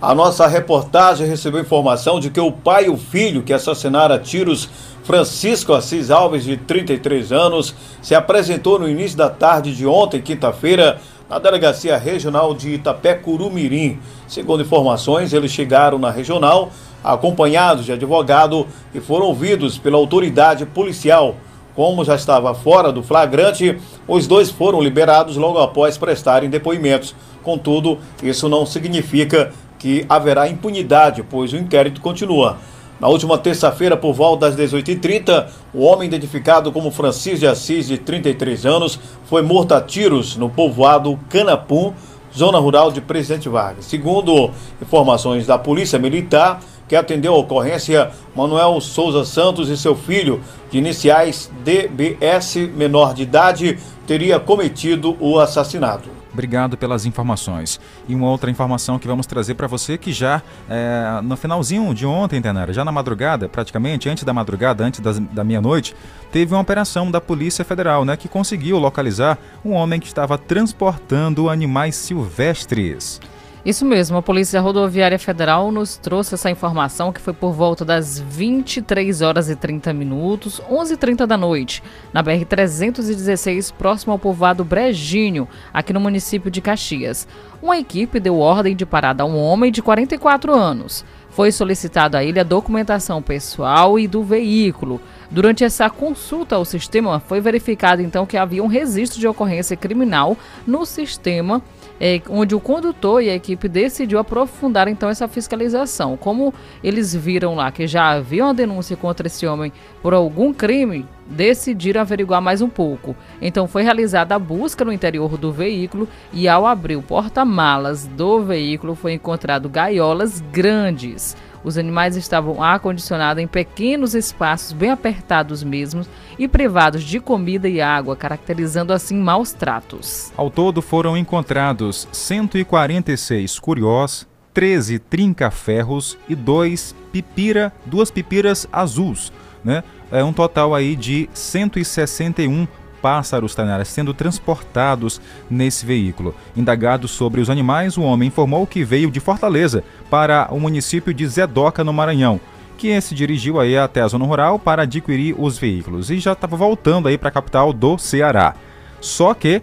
a 0.00 0.14
nossa 0.14 0.46
reportagem 0.46 1.26
recebeu 1.26 1.60
informação 1.60 2.18
de 2.18 2.30
que 2.30 2.40
o 2.40 2.50
pai 2.50 2.86
e 2.86 2.88
o 2.88 2.96
filho 2.96 3.42
que 3.42 3.52
assassinaram 3.52 4.14
a 4.14 4.18
tiros 4.18 4.68
Francisco 5.02 5.74
Assis 5.74 6.10
Alves, 6.10 6.44
de 6.44 6.56
33 6.56 7.32
anos, 7.32 7.74
se 8.00 8.14
apresentou 8.14 8.78
no 8.78 8.88
início 8.88 9.18
da 9.18 9.28
tarde 9.28 9.74
de 9.74 9.86
ontem, 9.86 10.22
quinta-feira, 10.22 10.98
na 11.28 11.38
Delegacia 11.38 11.98
Regional 11.98 12.54
de 12.54 12.74
Itapé-Curumirim. 12.74 13.98
Segundo 14.26 14.62
informações, 14.62 15.32
eles 15.32 15.52
chegaram 15.52 15.98
na 15.98 16.10
regional 16.10 16.70
acompanhados 17.04 17.84
de 17.84 17.92
advogado 17.92 18.66
e 18.94 19.00
foram 19.00 19.26
ouvidos 19.26 19.78
pela 19.78 19.96
autoridade 19.96 20.64
policial. 20.64 21.34
Como 21.74 22.04
já 22.04 22.14
estava 22.14 22.54
fora 22.54 22.92
do 22.92 23.02
flagrante, 23.02 23.78
os 24.08 24.26
dois 24.26 24.50
foram 24.50 24.82
liberados 24.82 25.36
logo 25.36 25.58
após 25.58 25.96
prestarem 25.96 26.50
depoimentos. 26.50 27.14
Contudo, 27.42 27.98
isso 28.22 28.48
não 28.48 28.66
significa 28.66 29.52
que 29.80 30.04
haverá 30.08 30.46
impunidade, 30.46 31.24
pois 31.28 31.52
o 31.52 31.56
inquérito 31.56 32.00
continua. 32.00 32.58
Na 33.00 33.08
última 33.08 33.38
terça-feira, 33.38 33.96
por 33.96 34.12
volta 34.12 34.50
das 34.50 34.70
18h30, 34.70 35.46
o 35.72 35.84
homem 35.84 36.06
identificado 36.06 36.70
como 36.70 36.90
Francisco 36.90 37.38
de 37.38 37.46
Assis, 37.46 37.88
de 37.88 37.96
33 37.96 38.66
anos, 38.66 39.00
foi 39.24 39.40
morto 39.40 39.72
a 39.72 39.80
tiros 39.80 40.36
no 40.36 40.50
povoado 40.50 41.18
Canapum, 41.30 41.94
zona 42.36 42.58
rural 42.58 42.92
de 42.92 43.00
Presidente 43.00 43.48
Vargas. 43.48 43.86
Segundo 43.86 44.50
informações 44.82 45.46
da 45.46 45.56
Polícia 45.56 45.98
Militar, 45.98 46.60
que 46.86 46.94
atendeu 46.94 47.34
a 47.34 47.38
ocorrência, 47.38 48.10
Manuel 48.36 48.78
Souza 48.82 49.24
Santos 49.24 49.70
e 49.70 49.78
seu 49.78 49.96
filho, 49.96 50.42
de 50.70 50.76
iniciais 50.76 51.50
DBS, 51.64 52.56
menor 52.76 53.14
de 53.14 53.22
idade, 53.22 53.78
teria 54.06 54.38
cometido 54.38 55.16
o 55.20 55.38
assassinato. 55.38 56.19
Obrigado 56.32 56.76
pelas 56.76 57.06
informações. 57.06 57.80
E 58.08 58.14
uma 58.14 58.28
outra 58.28 58.50
informação 58.50 58.98
que 58.98 59.06
vamos 59.06 59.26
trazer 59.26 59.54
para 59.54 59.66
você 59.66 59.98
que 59.98 60.12
já 60.12 60.42
é, 60.68 61.20
no 61.22 61.36
finalzinho 61.36 61.92
de 61.94 62.06
ontem, 62.06 62.40
Tenara, 62.40 62.72
já 62.72 62.84
na 62.84 62.92
madrugada, 62.92 63.48
praticamente 63.48 64.08
antes 64.08 64.24
da 64.24 64.32
madrugada, 64.32 64.84
antes 64.84 65.00
da 65.00 65.44
meia-noite, 65.44 65.94
teve 66.30 66.54
uma 66.54 66.60
operação 66.60 67.10
da 67.10 67.20
Polícia 67.20 67.64
Federal, 67.64 68.04
né, 68.04 68.16
que 68.16 68.28
conseguiu 68.28 68.78
localizar 68.78 69.38
um 69.64 69.72
homem 69.72 69.98
que 69.98 70.06
estava 70.06 70.38
transportando 70.38 71.50
animais 71.50 71.96
silvestres. 71.96 73.20
Isso 73.62 73.84
mesmo, 73.84 74.16
a 74.16 74.22
Polícia 74.22 74.58
Rodoviária 74.58 75.18
Federal 75.18 75.70
nos 75.70 75.98
trouxe 75.98 76.34
essa 76.34 76.50
informação 76.50 77.12
que 77.12 77.20
foi 77.20 77.34
por 77.34 77.52
volta 77.52 77.84
das 77.84 78.18
23 78.18 79.20
horas 79.20 79.50
e 79.50 79.56
30 79.56 79.92
minutos, 79.92 80.62
11h30 80.70 81.26
da 81.26 81.36
noite, 81.36 81.82
na 82.10 82.24
BR-316, 82.24 83.70
próximo 83.76 84.12
ao 84.12 84.18
povoado 84.18 84.64
Brejinho, 84.64 85.46
aqui 85.74 85.92
no 85.92 86.00
município 86.00 86.50
de 86.50 86.62
Caxias. 86.62 87.28
Uma 87.60 87.76
equipe 87.76 88.18
deu 88.18 88.38
ordem 88.38 88.74
de 88.74 88.86
parada 88.86 89.24
a 89.24 89.26
um 89.26 89.36
homem 89.36 89.70
de 89.70 89.82
44 89.82 90.54
anos. 90.54 91.04
Foi 91.28 91.52
solicitado 91.52 92.16
a 92.16 92.24
ele 92.24 92.40
a 92.40 92.44
documentação 92.44 93.20
pessoal 93.20 93.98
e 93.98 94.08
do 94.08 94.22
veículo. 94.22 95.02
Durante 95.30 95.64
essa 95.64 95.90
consulta 95.90 96.56
ao 96.56 96.64
sistema, 96.64 97.20
foi 97.20 97.42
verificado 97.42 98.00
então 98.00 98.24
que 98.24 98.38
havia 98.38 98.64
um 98.64 98.66
registro 98.66 99.20
de 99.20 99.28
ocorrência 99.28 99.76
criminal 99.76 100.34
no 100.66 100.86
sistema 100.86 101.62
é, 102.00 102.20
onde 102.30 102.54
o 102.54 102.60
condutor 102.60 103.22
e 103.22 103.28
a 103.28 103.34
equipe 103.34 103.68
decidiu 103.68 104.18
aprofundar 104.18 104.88
então 104.88 105.10
essa 105.10 105.28
fiscalização. 105.28 106.16
Como 106.16 106.54
eles 106.82 107.14
viram 107.14 107.54
lá 107.54 107.70
que 107.70 107.86
já 107.86 108.10
havia 108.10 108.44
uma 108.44 108.54
denúncia 108.54 108.96
contra 108.96 109.26
esse 109.26 109.46
homem 109.46 109.70
por 110.02 110.14
algum 110.14 110.52
crime, 110.54 111.06
decidiram 111.26 112.00
averiguar 112.00 112.40
mais 112.40 112.62
um 112.62 112.68
pouco. 112.68 113.14
Então 113.40 113.68
foi 113.68 113.82
realizada 113.82 114.34
a 114.34 114.38
busca 114.38 114.84
no 114.84 114.92
interior 114.92 115.36
do 115.36 115.52
veículo 115.52 116.08
e 116.32 116.48
ao 116.48 116.66
abrir 116.66 116.96
o 116.96 117.02
porta-malas 117.02 118.06
do 118.06 118.40
veículo 118.40 118.94
foi 118.94 119.12
encontrado 119.12 119.68
gaiolas 119.68 120.40
grandes 120.52 121.36
os 121.62 121.76
animais 121.76 122.16
estavam 122.16 122.62
acondicionados 122.62 123.42
em 123.42 123.46
pequenos 123.46 124.14
espaços 124.14 124.72
bem 124.72 124.90
apertados 124.90 125.62
mesmo 125.62 126.04
e 126.38 126.48
privados 126.48 127.02
de 127.02 127.20
comida 127.20 127.68
e 127.68 127.80
água, 127.80 128.16
caracterizando 128.16 128.92
assim 128.92 129.16
maus 129.16 129.52
tratos. 129.52 130.32
Ao 130.36 130.50
todo 130.50 130.80
foram 130.80 131.16
encontrados 131.16 132.08
146 132.12 133.58
curiós, 133.58 134.26
13 134.52 134.98
trinca-ferros 134.98 136.18
e 136.28 136.34
dois 136.34 136.94
pipira, 137.12 137.72
duas 137.86 138.10
pipiras 138.10 138.66
azuis, 138.72 139.32
né? 139.64 139.84
É 140.10 140.24
um 140.24 140.32
total 140.32 140.74
aí 140.74 140.96
de 140.96 141.30
161 141.32 142.66
pássaros 143.00 143.54
Tainara, 143.54 143.84
sendo 143.84 144.14
transportados 144.14 145.20
nesse 145.50 145.84
veículo. 145.84 146.34
Indagado 146.56 147.08
sobre 147.08 147.40
os 147.40 147.50
animais, 147.50 147.96
o 147.96 148.02
homem 148.02 148.28
informou 148.28 148.66
que 148.66 148.84
veio 148.84 149.10
de 149.10 149.20
Fortaleza 149.20 149.82
para 150.08 150.48
o 150.50 150.60
município 150.60 151.12
de 151.12 151.26
Zedoca, 151.26 151.82
no 151.82 151.92
Maranhão, 151.92 152.40
que 152.76 153.00
se 153.00 153.14
dirigiu 153.14 153.60
aí 153.60 153.76
até 153.76 154.00
a 154.00 154.08
zona 154.08 154.24
rural 154.24 154.58
para 154.58 154.82
adquirir 154.82 155.34
os 155.38 155.58
veículos 155.58 156.10
e 156.10 156.18
já 156.18 156.32
estava 156.32 156.56
voltando 156.56 157.08
aí 157.08 157.18
para 157.18 157.28
a 157.28 157.32
capital 157.32 157.72
do 157.72 157.98
Ceará. 157.98 158.54
Só 159.00 159.34
que 159.34 159.62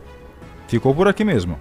ficou 0.67 0.93
por 0.93 1.07
aqui 1.07 1.23
mesmo. 1.23 1.57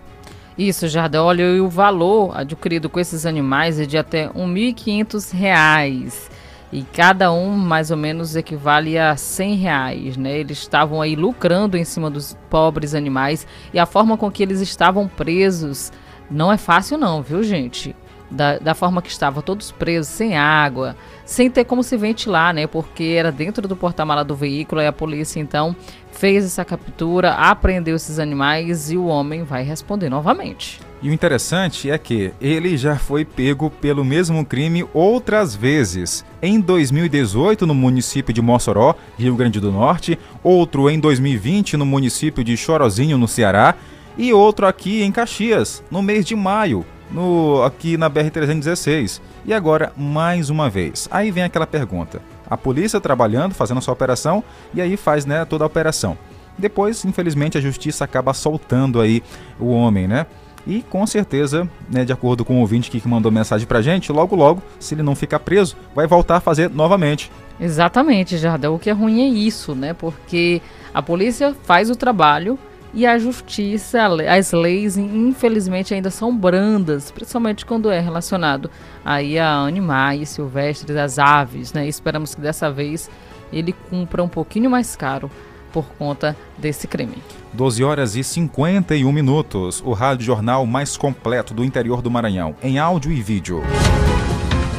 Isso, 0.59 0.89
Jardel. 0.89 1.25
Olha, 1.25 1.43
e 1.43 1.61
o 1.61 1.69
valor 1.69 2.37
adquirido 2.37 2.89
com 2.89 2.99
esses 2.99 3.27
animais 3.27 3.79
é 3.79 3.85
de 3.85 3.99
até 3.99 4.27
R$ 4.27 4.33
1.500. 4.35 6.31
E 6.72 6.83
cada 6.83 7.33
um 7.33 7.50
mais 7.52 7.90
ou 7.90 7.96
menos 7.96 8.35
equivale 8.35 8.98
a 8.98 9.16
100 9.16 9.55
reais, 9.55 10.16
né? 10.16 10.38
Eles 10.38 10.59
estavam 10.59 11.00
aí 11.00 11.14
lucrando 11.14 11.76
em 11.76 11.85
cima 11.85 12.11
dos 12.11 12.37
pobres 12.50 12.94
animais 12.94 13.46
e 13.72 13.79
a 13.79 13.87
forma 13.87 14.16
com 14.16 14.31
que 14.31 14.42
eles 14.42 14.61
estavam 14.61 15.07
presos 15.07 15.92
não 16.31 16.52
é 16.52 16.57
fácil 16.57 16.98
não, 16.98 17.22
viu 17.22 17.42
gente? 17.42 17.94
Da, 18.29 18.59
da 18.59 18.74
forma 18.74 19.00
que 19.00 19.09
estavam 19.09 19.40
todos 19.40 19.70
presos, 19.70 20.09
sem 20.09 20.37
água, 20.37 20.96
sem 21.24 21.48
ter 21.48 21.64
como 21.64 21.85
se 21.85 21.96
ventilar, 21.96 22.52
né? 22.52 22.66
Porque 22.66 23.14
era 23.16 23.31
dentro 23.31 23.68
do 23.68 23.76
porta-mala 23.76 24.24
do 24.24 24.35
veículo 24.35 24.81
e 24.81 24.87
a 24.87 24.92
polícia 24.92 25.38
então 25.38 25.76
fez 26.11 26.44
essa 26.44 26.64
captura, 26.64 27.35
apreendeu 27.35 27.94
esses 27.94 28.18
animais 28.18 28.90
e 28.90 28.96
o 28.96 29.07
homem 29.07 29.44
vai 29.44 29.62
responder 29.62 30.09
novamente. 30.09 30.81
E 31.03 31.11
o 31.11 31.13
interessante 31.13 31.91
é 31.91 31.99
que 31.99 32.33
ele 32.41 32.77
já 32.77 32.97
foi 32.97 33.25
pego 33.25 33.71
pelo 33.71 34.05
mesmo 34.05 34.45
crime 34.45 34.87
outras 34.95 35.55
vezes. 35.55 36.25
Em 36.41 36.59
2018, 36.59 37.67
no 37.67 37.75
município 37.75 38.33
de 38.33 38.41
Mossoró, 38.41 38.95
Rio 39.19 39.37
Grande 39.37 39.61
do 39.61 39.71
Norte, 39.71 40.19
outro 40.43 40.89
em 40.89 40.99
2020 40.99 41.77
no 41.77 41.85
município 41.85 42.43
de 42.43 42.57
Chorozinho, 42.57 43.19
no 43.19 43.29
Ceará, 43.29 43.75
e 44.17 44.33
outro 44.33 44.67
aqui 44.67 45.03
em 45.03 45.13
Caxias, 45.13 45.83
no 45.91 46.01
mês 46.01 46.25
de 46.25 46.35
maio, 46.35 46.85
no 47.11 47.63
aqui 47.63 47.99
na 47.99 48.09
BR-316. 48.09 49.21
E 49.45 49.53
agora, 49.53 49.93
mais 49.97 50.49
uma 50.49 50.71
vez. 50.71 51.07
Aí 51.11 51.31
vem 51.31 51.45
aquela 51.45 51.67
pergunta: 51.67 52.23
a 52.49 52.57
polícia 52.57 52.99
trabalhando, 53.01 53.55
fazendo 53.55 53.79
a 53.79 53.83
sua 53.83 53.93
operação, 53.93 54.43
e 54.73 54.81
aí 54.81 54.97
faz 54.97 55.27
né, 55.27 55.45
toda 55.45 55.65
a 55.65 55.67
operação. 55.67 56.17
Depois, 56.59 57.05
infelizmente, 57.05 57.59
a 57.59 57.61
justiça 57.61 58.05
acaba 58.05 58.33
soltando 58.33 58.99
aí 58.99 59.23
o 59.61 59.69
homem, 59.69 60.09
né? 60.09 60.25
E 60.66 60.83
com 60.83 61.07
certeza, 61.07 61.68
né, 61.88 62.05
de 62.05 62.12
acordo 62.12 62.44
com 62.44 62.57
o 62.57 62.61
ouvinte 62.61 62.90
que 62.90 63.07
mandou 63.07 63.31
mensagem 63.31 63.66
pra 63.66 63.81
gente, 63.81 64.11
logo 64.11 64.35
logo, 64.35 64.62
se 64.81 64.94
ele 64.94 65.02
não 65.02 65.14
ficar 65.14 65.38
preso, 65.38 65.76
vai 65.94 66.07
voltar 66.07 66.37
a 66.37 66.40
fazer 66.40 66.68
novamente. 66.68 67.31
Exatamente, 67.61 68.37
Jardel. 68.37 68.74
O 68.74 68.79
que 68.79 68.90
é 68.90 68.92
ruim 68.92 69.22
é 69.22 69.29
isso, 69.29 69.74
né? 69.74 69.94
Porque 69.94 70.61
a 70.92 71.00
polícia 71.00 71.55
faz 71.62 71.88
o 71.88 71.96
trabalho 71.96 72.59
e 72.92 73.07
a 73.07 73.18
justiça, 73.18 74.09
as 74.29 74.52
leis, 74.52 74.96
infelizmente, 74.96 75.92
ainda 75.92 76.11
são 76.11 76.37
brandas, 76.37 77.11
principalmente 77.11 77.64
quando 77.64 77.90
é 77.90 78.00
relacionado 78.00 78.70
aí 79.05 79.38
a 79.38 79.52
animais 79.52 80.31
silvestres, 80.31 80.96
as 80.96 81.18
aves, 81.18 81.72
né? 81.72 81.87
Esperamos 81.87 82.35
que 82.35 82.40
dessa 82.40 82.70
vez 82.70 83.11
ele 83.52 83.72
cumpra 83.72 84.22
um 84.22 84.29
pouquinho 84.29 84.70
mais 84.70 84.96
caro 84.96 85.31
por 85.72 85.85
conta 85.98 86.37
desse 86.59 86.87
crime. 86.87 87.22
12 87.52 87.83
horas 87.83 88.16
e 88.16 88.22
51 88.22 89.11
minutos. 89.11 89.83
O 89.85 89.92
rádio 89.92 90.26
jornal 90.26 90.66
mais 90.66 90.96
completo 90.96 91.55
do 91.55 91.64
interior 91.64 92.02
do 92.02 92.11
Maranhão, 92.11 92.55
em 92.62 92.79
áudio 92.79 93.12
e 93.12 93.22
vídeo. 93.22 93.62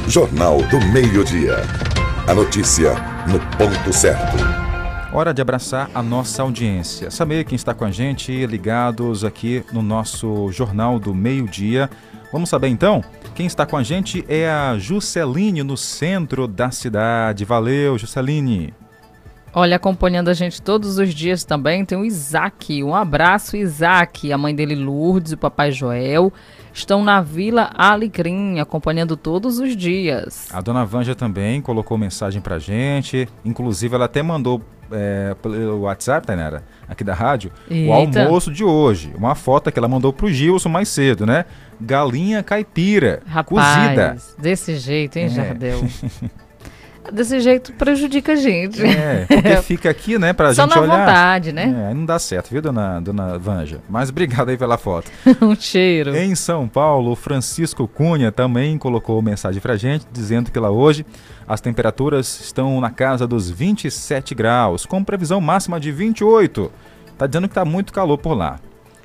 Jornal 0.06 0.58
do 0.62 0.80
Meio-Dia. 0.92 1.56
A 2.26 2.34
notícia 2.34 2.94
no 3.26 3.38
ponto 3.56 3.92
certo. 3.92 4.36
Hora 5.12 5.32
de 5.32 5.40
abraçar 5.40 5.90
a 5.94 6.02
nossa 6.02 6.42
audiência. 6.42 7.10
Saber 7.10 7.44
quem 7.44 7.56
está 7.56 7.72
com 7.72 7.84
a 7.84 7.90
gente, 7.90 8.46
ligados 8.46 9.24
aqui 9.24 9.64
no 9.72 9.82
nosso 9.82 10.52
Jornal 10.52 10.98
do 10.98 11.14
Meio-Dia. 11.14 11.88
Vamos 12.30 12.50
saber 12.50 12.68
então? 12.68 13.02
Quem 13.34 13.46
está 13.46 13.64
com 13.64 13.76
a 13.76 13.82
gente 13.82 14.24
é 14.28 14.48
a 14.48 14.76
Jusceline, 14.78 15.62
no 15.62 15.76
centro 15.76 16.46
da 16.46 16.70
cidade. 16.70 17.44
Valeu, 17.44 17.96
Jusceline. 17.96 18.74
Olha, 19.60 19.74
acompanhando 19.74 20.28
a 20.28 20.34
gente 20.34 20.62
todos 20.62 20.98
os 20.98 21.12
dias 21.12 21.42
também 21.42 21.84
tem 21.84 21.98
o 21.98 22.04
Isaac. 22.04 22.80
Um 22.84 22.94
abraço, 22.94 23.56
Isaac. 23.56 24.32
A 24.32 24.38
mãe 24.38 24.54
dele, 24.54 24.76
Lourdes, 24.76 25.32
o 25.32 25.36
papai 25.36 25.72
Joel. 25.72 26.32
Estão 26.72 27.02
na 27.02 27.20
Vila 27.20 27.68
Alecrim, 27.74 28.60
acompanhando 28.60 29.16
todos 29.16 29.58
os 29.58 29.76
dias. 29.76 30.48
A 30.52 30.60
dona 30.60 30.84
Vanja 30.84 31.12
também 31.12 31.60
colocou 31.60 31.98
mensagem 31.98 32.40
pra 32.40 32.60
gente. 32.60 33.28
Inclusive, 33.44 33.96
ela 33.96 34.04
até 34.04 34.22
mandou 34.22 34.62
é, 34.92 35.34
pelo 35.42 35.80
WhatsApp, 35.80 36.24
Tainara, 36.24 36.62
aqui 36.88 37.02
da 37.02 37.12
rádio, 37.12 37.50
Eita. 37.68 37.90
o 37.90 37.92
almoço 37.92 38.52
de 38.52 38.62
hoje. 38.62 39.12
Uma 39.18 39.34
foto 39.34 39.72
que 39.72 39.78
ela 39.80 39.88
mandou 39.88 40.12
pro 40.12 40.30
Gilson 40.30 40.68
mais 40.68 40.88
cedo, 40.88 41.26
né? 41.26 41.44
Galinha 41.80 42.44
caipira, 42.44 43.22
Rapaz, 43.26 43.48
cozida. 43.48 44.16
Desse 44.38 44.76
jeito, 44.76 45.16
hein, 45.16 45.24
é. 45.24 45.28
Jardel? 45.28 45.80
desse 47.12 47.40
jeito 47.40 47.72
prejudica 47.72 48.32
a 48.32 48.36
gente. 48.36 48.82
É, 48.82 49.26
porque 49.26 49.56
fica 49.62 49.90
aqui, 49.90 50.18
né, 50.18 50.32
pra 50.32 50.54
Só 50.54 50.62
gente 50.62 50.78
olhar. 50.78 50.86
Só 50.86 50.86
na 50.86 50.98
vontade, 50.98 51.52
né? 51.52 51.88
É, 51.90 51.94
não 51.94 52.04
dá 52.04 52.18
certo, 52.18 52.50
viu, 52.50 52.62
dona, 52.62 53.00
dona 53.00 53.38
Vanja? 53.38 53.80
Mas 53.88 54.10
obrigado 54.10 54.48
aí 54.48 54.56
pela 54.56 54.78
foto. 54.78 55.10
um 55.40 55.54
cheiro. 55.54 56.16
Em 56.16 56.34
São 56.34 56.68
Paulo, 56.68 57.14
Francisco 57.14 57.86
Cunha 57.88 58.32
também 58.32 58.78
colocou 58.78 59.20
mensagem 59.22 59.60
pra 59.60 59.76
gente, 59.76 60.06
dizendo 60.12 60.50
que 60.50 60.58
lá 60.58 60.70
hoje 60.70 61.04
as 61.46 61.60
temperaturas 61.60 62.40
estão 62.40 62.80
na 62.80 62.90
casa 62.90 63.26
dos 63.26 63.50
27 63.50 64.34
graus, 64.34 64.84
com 64.84 65.02
previsão 65.02 65.40
máxima 65.40 65.80
de 65.80 65.90
28. 65.90 66.70
Tá 67.16 67.26
dizendo 67.26 67.48
que 67.48 67.54
tá 67.54 67.64
muito 67.64 67.92
calor 67.92 68.18
por 68.18 68.34
lá. 68.34 68.60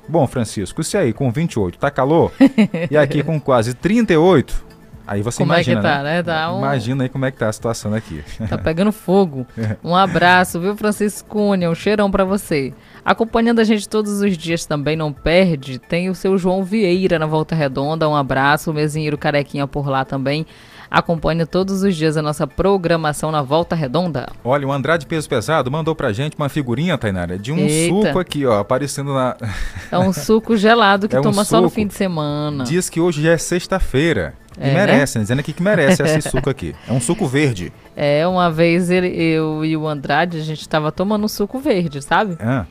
Bom, 0.06 0.26
Francisco, 0.26 0.82
se 0.84 0.96
aí 0.96 1.12
com 1.12 1.30
28 1.32 1.78
tá 1.78 1.90
calor, 1.90 2.30
e 2.90 2.96
aqui 2.96 3.22
com 3.22 3.40
quase 3.40 3.72
38, 3.72 4.64
Aí 5.06 5.22
você 5.22 5.38
como 5.38 5.52
imagina, 5.52 5.80
é 5.80 5.82
que 5.82 5.88
tá, 5.88 6.02
né? 6.02 6.16
né? 6.16 6.22
Tá 6.22 6.52
um... 6.52 6.58
Imagina 6.58 7.04
aí 7.04 7.08
como 7.08 7.24
é 7.24 7.30
que 7.30 7.38
tá 7.38 7.48
a 7.48 7.52
situação 7.52 7.94
aqui. 7.94 8.22
Tá 8.48 8.58
pegando 8.58 8.92
fogo. 8.92 9.46
É. 9.56 9.76
Um 9.82 9.94
abraço, 9.94 10.60
viu, 10.60 10.76
Francisco 10.76 11.28
Cunha? 11.28 11.70
Um 11.70 11.74
cheirão 11.74 12.10
para 12.10 12.24
você. 12.24 12.74
Acompanhando 13.04 13.60
a 13.60 13.64
gente 13.64 13.88
todos 13.88 14.20
os 14.20 14.36
dias 14.36 14.66
também, 14.66 14.96
não 14.96 15.12
perde, 15.12 15.78
tem 15.78 16.10
o 16.10 16.14
seu 16.14 16.36
João 16.36 16.62
Vieira 16.64 17.18
na 17.18 17.26
Volta 17.26 17.54
Redonda. 17.54 18.08
Um 18.08 18.16
abraço, 18.16 18.70
o 18.70 18.74
mesinheiro 18.74 19.16
Carequinha 19.16 19.66
por 19.66 19.88
lá 19.88 20.04
também. 20.04 20.44
Acompanha 20.90 21.44
todos 21.46 21.82
os 21.82 21.96
dias 21.96 22.16
a 22.16 22.22
nossa 22.22 22.46
programação 22.46 23.32
na 23.32 23.42
Volta 23.42 23.74
Redonda. 23.74 24.28
Olha, 24.44 24.66
o 24.66 24.72
Andrade 24.72 25.06
Peso 25.06 25.28
Pesado 25.28 25.70
mandou 25.70 25.94
pra 25.94 26.12
gente 26.12 26.36
uma 26.36 26.48
figurinha, 26.48 26.96
Tainara, 26.96 27.38
de 27.38 27.50
um 27.50 27.58
Eita. 27.58 28.06
suco 28.08 28.18
aqui, 28.18 28.46
ó, 28.46 28.60
aparecendo 28.60 29.12
na. 29.12 29.36
É 29.90 29.98
um 29.98 30.12
suco 30.12 30.56
gelado 30.56 31.08
que 31.08 31.16
é 31.16 31.20
toma 31.20 31.42
um 31.42 31.44
só 31.44 31.60
no 31.60 31.68
fim 31.68 31.86
de 31.86 31.94
semana. 31.94 32.64
Diz 32.64 32.88
que 32.88 33.00
hoje 33.00 33.22
já 33.22 33.32
é 33.32 33.38
sexta-feira. 33.38 34.34
É, 34.58 34.72
merece, 34.72 35.18
né? 35.18 35.22
dizendo 35.22 35.40
aqui 35.40 35.52
que 35.52 35.62
merece 35.62 36.02
esse 36.02 36.22
suco 36.30 36.48
aqui. 36.48 36.74
É 36.88 36.92
um 36.92 37.00
suco 37.00 37.26
verde. 37.26 37.72
É, 37.96 38.26
uma 38.26 38.50
vez 38.50 38.90
ele, 38.90 39.08
eu 39.08 39.64
e 39.64 39.76
o 39.76 39.86
Andrade, 39.86 40.38
a 40.38 40.42
gente 40.42 40.60
estava 40.60 40.92
tomando 40.92 41.24
um 41.24 41.28
suco 41.28 41.58
verde, 41.58 42.00
sabe? 42.02 42.36
Ah. 42.40 42.66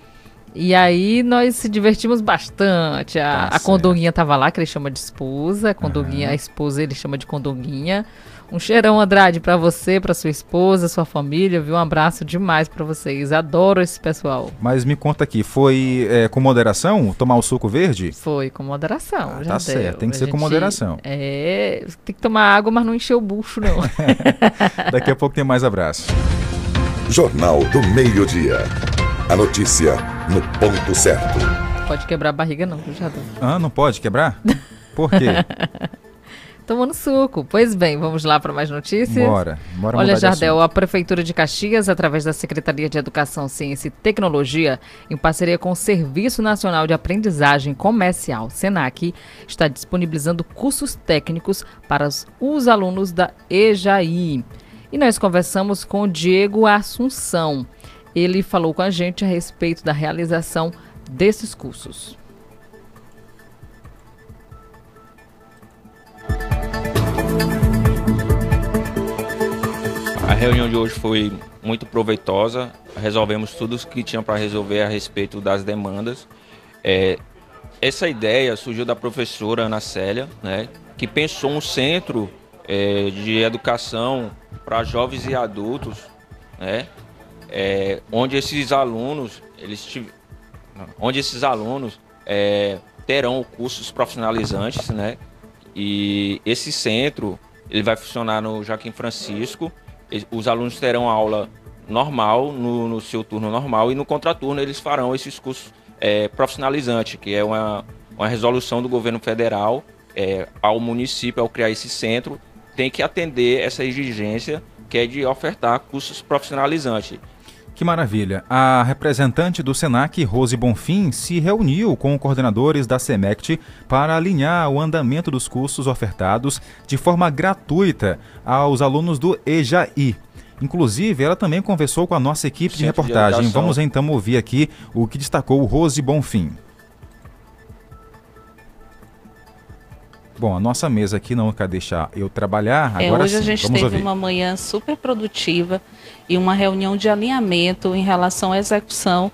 E 0.56 0.76
aí 0.76 1.24
nós 1.24 1.56
se 1.56 1.68
divertimos 1.68 2.22
bastante. 2.22 3.20
A, 3.20 3.48
tá 3.50 3.56
a 3.56 3.60
Condonguinha 3.60 4.12
tava 4.12 4.36
lá, 4.36 4.52
que 4.52 4.60
ele 4.60 4.68
chama 4.68 4.92
de 4.92 5.00
esposa. 5.00 5.72
A 5.72 5.74
Condonguinha, 5.74 6.28
uhum. 6.28 6.32
a 6.32 6.36
esposa 6.36 6.84
ele 6.84 6.94
chama 6.94 7.18
de 7.18 7.26
Condonguinha. 7.26 8.06
Um 8.54 8.60
cheirão, 8.60 9.00
Andrade, 9.00 9.40
para 9.40 9.58
você, 9.58 10.00
para 10.00 10.14
sua 10.14 10.30
esposa, 10.30 10.88
sua 10.88 11.06
família, 11.06 11.60
viu? 11.60 11.74
Um 11.74 11.78
abraço 11.80 12.24
demais 12.24 12.68
para 12.68 12.86
vocês. 12.86 13.32
Adoro 13.32 13.82
esse 13.82 14.00
pessoal. 14.00 14.52
Mas 14.62 14.86
me 14.86 14.96
conta 14.96 15.24
aqui, 15.24 15.42
foi 15.42 16.08
é, 16.08 16.28
com 16.28 16.40
moderação 16.40 17.16
tomar 17.18 17.36
o 17.36 17.42
suco 17.42 17.68
verde? 17.68 18.12
Foi 18.12 18.52
com 18.52 18.62
moderação. 18.62 19.38
Ah, 19.40 19.44
tá 19.44 19.58
deu. 19.58 19.60
certo, 19.60 19.98
tem 19.98 20.10
que 20.12 20.16
a 20.16 20.20
ser 20.20 20.26
gente, 20.26 20.32
com 20.34 20.38
moderação. 20.38 21.00
É, 21.04 21.84
tem 22.06 22.14
que 22.14 22.22
tomar 22.22 22.44
água, 22.44 22.72
mas 22.72 22.86
não 22.86 22.94
encher 22.94 23.16
o 23.16 23.22
bucho, 23.22 23.60
não. 23.60 23.78
Daqui 24.92 25.10
a 25.10 25.16
pouco 25.16 25.34
tem 25.34 25.44
mais 25.44 25.64
abraço. 25.64 26.12
Jornal 27.10 27.64
do 27.66 27.82
Meio-Dia. 27.96 28.60
A 29.30 29.36
notícia 29.36 29.96
no 30.30 30.40
ponto 30.60 30.94
certo. 30.94 31.40
Pode 31.88 32.06
quebrar 32.06 32.30
a 32.30 32.34
barriga, 32.34 32.68
não, 32.68 32.78
já 32.94 33.10
Ah, 33.42 33.58
não 33.58 33.72
pode 33.72 34.00
quebrar? 34.00 34.40
Por 34.96 35.10
quê? 35.10 35.26
tomando 36.64 36.94
suco. 36.94 37.44
Pois 37.44 37.76
bem, 37.76 37.98
vamos 37.98 38.24
lá 38.24 38.40
para 38.40 38.54
mais 38.54 38.70
notícias. 38.70 39.28
Bora, 39.28 39.60
bora 39.76 39.98
Olha, 39.98 40.16
Jardel, 40.16 40.62
a 40.62 40.70
Prefeitura 40.70 41.24
de 41.24 41.34
Caxias, 41.34 41.90
através 41.90 42.24
da 42.24 42.34
Secretaria 42.34 42.90
de 42.90 42.98
Educação, 42.98 43.48
Ciência 43.48 43.88
e 43.90 43.92
Tecnologia, 43.92 44.80
em 45.10 45.18
parceria 45.18 45.58
com 45.58 45.72
o 45.72 45.76
Serviço 45.76 46.42
Nacional 46.42 46.88
de 46.88 46.94
Aprendizagem 46.94 47.74
Comercial, 47.74 48.50
SENAC, 48.50 49.14
está 49.48 49.68
disponibilizando 49.68 50.44
cursos 50.44 50.96
técnicos 50.96 51.66
para 51.88 52.08
os 52.40 52.68
alunos 52.68 53.12
da 53.12 53.32
EJAI. 53.50 54.44
E 54.92 54.98
nós 54.98 55.18
conversamos 55.18 55.84
com 55.84 56.02
o 56.02 56.08
Diego 56.08 56.66
Assunção. 56.66 57.66
Ele 58.16 58.44
falou 58.44 58.74
com 58.74 58.82
a 58.82 58.90
gente 58.90 59.26
a 59.26 59.28
respeito 59.28 59.84
da 59.84 59.92
realização 59.92 60.72
desses 61.10 61.56
cursos. 61.56 62.18
A 70.28 70.34
reunião 70.34 70.70
de 70.70 70.76
hoje 70.76 70.94
foi 70.94 71.32
muito 71.62 71.86
proveitosa. 71.86 72.72
Resolvemos 72.96 73.54
tudo 73.54 73.76
o 73.76 73.88
que 73.88 74.04
tinha 74.04 74.22
para 74.22 74.38
resolver 74.38 74.82
a 74.82 74.88
respeito 74.88 75.42
das 75.42 75.64
demandas. 75.64 76.28
É, 76.84 77.18
essa 77.82 78.08
ideia 78.08 78.56
surgiu 78.56 78.86
da 78.86 78.96
professora 78.96 79.64
Ana 79.64 79.80
Célia, 79.80 80.30
né, 80.42 80.70
que 80.98 81.06
pensou 81.06 81.52
um 81.52 81.62
centro 81.62 82.30
é, 82.66 83.10
de 83.10 83.40
educação 83.40 84.32
para 84.64 84.84
jovens 84.84 85.28
e 85.28 85.36
adultos, 85.36 86.00
né? 86.58 86.88
É, 87.50 88.02
onde 88.12 88.38
esses 88.38 88.72
alunos, 88.72 89.44
eles 89.58 90.00
onde 91.00 91.20
esses 91.20 91.44
alunos 91.44 92.00
é, 92.26 92.80
terão 93.06 93.44
cursos 93.44 93.92
profissionalizantes, 93.92 94.90
né? 94.90 95.18
E 95.76 96.42
esse 96.46 96.72
centro 96.72 97.38
ele 97.70 97.84
vai 97.84 97.96
funcionar 97.96 98.42
no 98.42 98.64
Joaquim 98.64 98.92
Francisco. 98.92 99.72
Os 100.32 100.48
alunos 100.48 100.80
terão 100.80 101.10
aula 101.10 101.50
normal 101.88 102.52
no, 102.52 102.88
no 102.88 103.02
seu 103.02 103.24
turno 103.24 103.52
normal 103.52 103.92
e 103.92 103.96
no 103.96 104.06
contraturno 104.06 104.62
eles 104.62 104.80
farão 104.80 105.14
esses 105.14 105.40
cursos 105.40 105.74
é, 106.00 106.28
profissionalizantes, 106.28 107.20
que 107.20 107.34
é 107.34 107.44
uma, 107.44 107.86
uma 108.18 108.28
resolução 108.28 108.82
do 108.82 108.90
governo 108.90 109.20
federal 109.20 109.84
é, 110.16 110.48
ao 110.62 110.80
município 110.80 111.42
ao 111.42 111.50
criar 111.50 111.70
esse 111.70 111.90
centro 111.90 112.40
tem 112.76 112.90
que 112.90 113.04
atender 113.04 113.62
essa 113.62 113.84
exigência 113.84 114.64
que 114.90 114.98
é 114.98 115.08
de 115.08 115.26
ofertar 115.26 115.80
cursos 115.80 116.22
profissionalizantes. 116.22 117.20
Que 117.76 117.84
maravilha! 117.84 118.44
A 118.48 118.84
representante 118.84 119.64
do 119.64 119.74
SENAC, 119.74 120.24
Rose 120.24 120.56
Bonfim, 120.56 121.12
se 121.12 121.40
reuniu 121.40 121.96
com 121.96 122.18
coordenadores 122.20 122.86
da 122.86 123.00
SEMECT 123.00 123.60
para 123.88 124.16
alinhar 124.16 124.70
o 124.70 124.80
andamento 124.80 125.32
dos 125.32 125.48
cursos 125.48 125.88
ofertados 125.88 126.62
de 126.86 126.98
forma 126.98 127.30
gratuita 127.32 128.20
aos 128.46 128.82
alunos 128.82 129.18
do 129.18 129.40
EJAI. 129.44 130.16
Inclusive, 130.62 131.24
ela 131.24 131.36
também 131.36 131.62
conversou 131.62 132.06
com 132.06 132.14
a 132.14 132.20
nossa 132.20 132.48
equipe 132.48 132.78
de 132.78 132.86
reportagem. 132.86 133.50
Vamos 133.50 133.80
então 133.80 134.08
ouvir 134.10 134.38
aqui 134.38 134.70
o 134.94 135.08
que 135.08 135.18
destacou 135.18 135.66
Rose 135.66 136.02
Bonfim. 136.02 136.52
Bom, 140.44 140.58
a 140.58 140.60
nossa 140.60 140.90
mesa 140.90 141.16
aqui 141.16 141.36
não 141.36 141.54
quer 141.54 141.70
deixar 141.70 142.10
eu 142.14 142.28
trabalhar. 142.28 143.02
É, 143.02 143.08
Agora 143.08 143.24
hoje 143.24 143.36
sim, 143.36 143.40
a 143.40 143.42
gente 143.44 143.64
vamos 143.64 143.80
teve 143.80 143.86
ouvir. 143.86 144.02
uma 144.02 144.14
manhã 144.14 144.58
super 144.58 144.98
produtiva 144.98 145.82
e 146.28 146.38
uma 146.38 146.54
reunião 146.54 146.98
de 146.98 147.08
alinhamento 147.08 147.96
em 147.96 148.04
relação 148.04 148.52
à 148.52 148.58
execução 148.58 149.32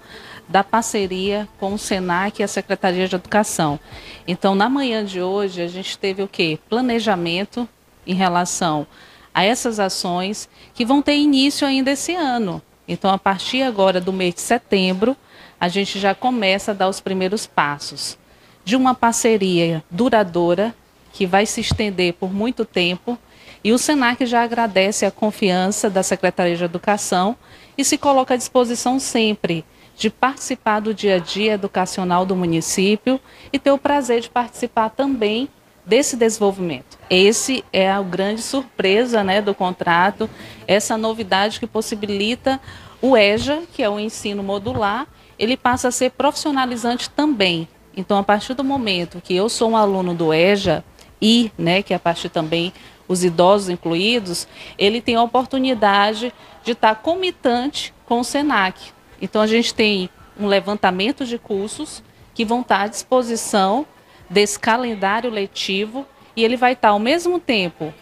da 0.47 0.63
parceria 0.63 1.49
com 1.59 1.73
o 1.73 1.79
SENAC 1.79 2.39
e 2.39 2.43
a 2.43 2.47
Secretaria 2.47 3.07
de 3.07 3.15
Educação. 3.15 3.79
Então, 4.27 4.53
na 4.53 4.69
manhã 4.69 5.03
de 5.03 5.19
hoje, 5.19 5.63
a 5.63 5.67
gente 5.67 5.97
teve 5.97 6.21
o 6.21 6.27
quê? 6.27 6.59
Planejamento 6.69 7.67
em 8.05 8.13
relação 8.13 8.85
a 9.33 9.43
essas 9.43 9.79
ações 9.79 10.47
que 10.75 10.85
vão 10.85 11.01
ter 11.01 11.15
início 11.17 11.67
ainda 11.67 11.89
esse 11.89 12.13
ano. 12.13 12.61
Então, 12.87 13.11
a 13.11 13.17
partir 13.17 13.63
agora 13.63 13.99
do 13.99 14.13
mês 14.13 14.35
de 14.35 14.41
setembro, 14.41 15.17
a 15.59 15.67
gente 15.69 15.97
já 15.97 16.13
começa 16.13 16.69
a 16.69 16.75
dar 16.75 16.87
os 16.87 17.01
primeiros 17.01 17.47
passos 17.47 18.15
de 18.63 18.75
uma 18.75 18.93
parceria 18.93 19.83
duradoura 19.89 20.71
que 21.11 21.25
vai 21.25 21.45
se 21.45 21.61
estender 21.61 22.13
por 22.13 22.33
muito 22.33 22.65
tempo. 22.65 23.17
E 23.63 23.71
o 23.71 23.77
SENAC 23.77 24.25
já 24.25 24.43
agradece 24.43 25.05
a 25.05 25.11
confiança 25.11 25.89
da 25.89 26.03
Secretaria 26.03 26.55
de 26.55 26.63
Educação 26.63 27.35
e 27.77 27.83
se 27.83 27.97
coloca 27.97 28.33
à 28.33 28.37
disposição 28.37 28.99
sempre 28.99 29.65
de 29.95 30.09
participar 30.09 30.79
do 30.79 30.93
dia 30.93 31.15
a 31.15 31.19
dia 31.19 31.53
educacional 31.53 32.25
do 32.25 32.35
município 32.35 33.19
e 33.51 33.59
ter 33.59 33.71
o 33.71 33.77
prazer 33.77 34.21
de 34.21 34.29
participar 34.29 34.89
também 34.89 35.49
desse 35.85 36.15
desenvolvimento. 36.15 36.97
Esse 37.09 37.65
é 37.73 37.91
a 37.91 38.01
grande 38.01 38.41
surpresa 38.41 39.23
né, 39.23 39.41
do 39.41 39.53
contrato, 39.53 40.29
essa 40.67 40.95
novidade 40.95 41.59
que 41.59 41.67
possibilita 41.67 42.61
o 43.01 43.17
EJA, 43.17 43.63
que 43.73 43.81
é 43.81 43.89
o 43.89 43.99
ensino 43.99 44.43
modular, 44.43 45.07
ele 45.37 45.57
passa 45.57 45.87
a 45.87 45.91
ser 45.91 46.11
profissionalizante 46.11 47.09
também. 47.09 47.67
Então, 47.95 48.17
a 48.17 48.23
partir 48.23 48.53
do 48.53 48.63
momento 48.63 49.21
que 49.21 49.35
eu 49.35 49.49
sou 49.49 49.71
um 49.71 49.77
aluno 49.77 50.13
do 50.13 50.33
EJA, 50.33 50.83
e, 51.21 51.51
né, 51.57 51.81
que 51.81 51.93
é 51.93 51.95
a 51.95 51.99
partir 51.99 52.29
também 52.29 52.73
os 53.07 53.23
idosos 53.23 53.69
incluídos, 53.69 54.47
ele 54.77 55.01
tem 55.01 55.15
a 55.15 55.23
oportunidade 55.23 56.31
de 56.63 56.71
estar 56.71 56.95
comitante 56.95 57.93
com 58.05 58.19
o 58.19 58.23
SENAC. 58.23 58.79
Então 59.21 59.41
a 59.41 59.47
gente 59.47 59.73
tem 59.73 60.09
um 60.39 60.47
levantamento 60.47 61.25
de 61.25 61.37
cursos 61.37 62.03
que 62.33 62.45
vão 62.45 62.61
estar 62.61 62.83
à 62.83 62.87
disposição 62.87 63.85
desse 64.29 64.59
calendário 64.59 65.29
letivo 65.29 66.05
e 66.35 66.43
ele 66.43 66.55
vai 66.55 66.73
estar 66.73 66.89
ao 66.89 66.99
mesmo 66.99 67.39
tempo 67.39 67.93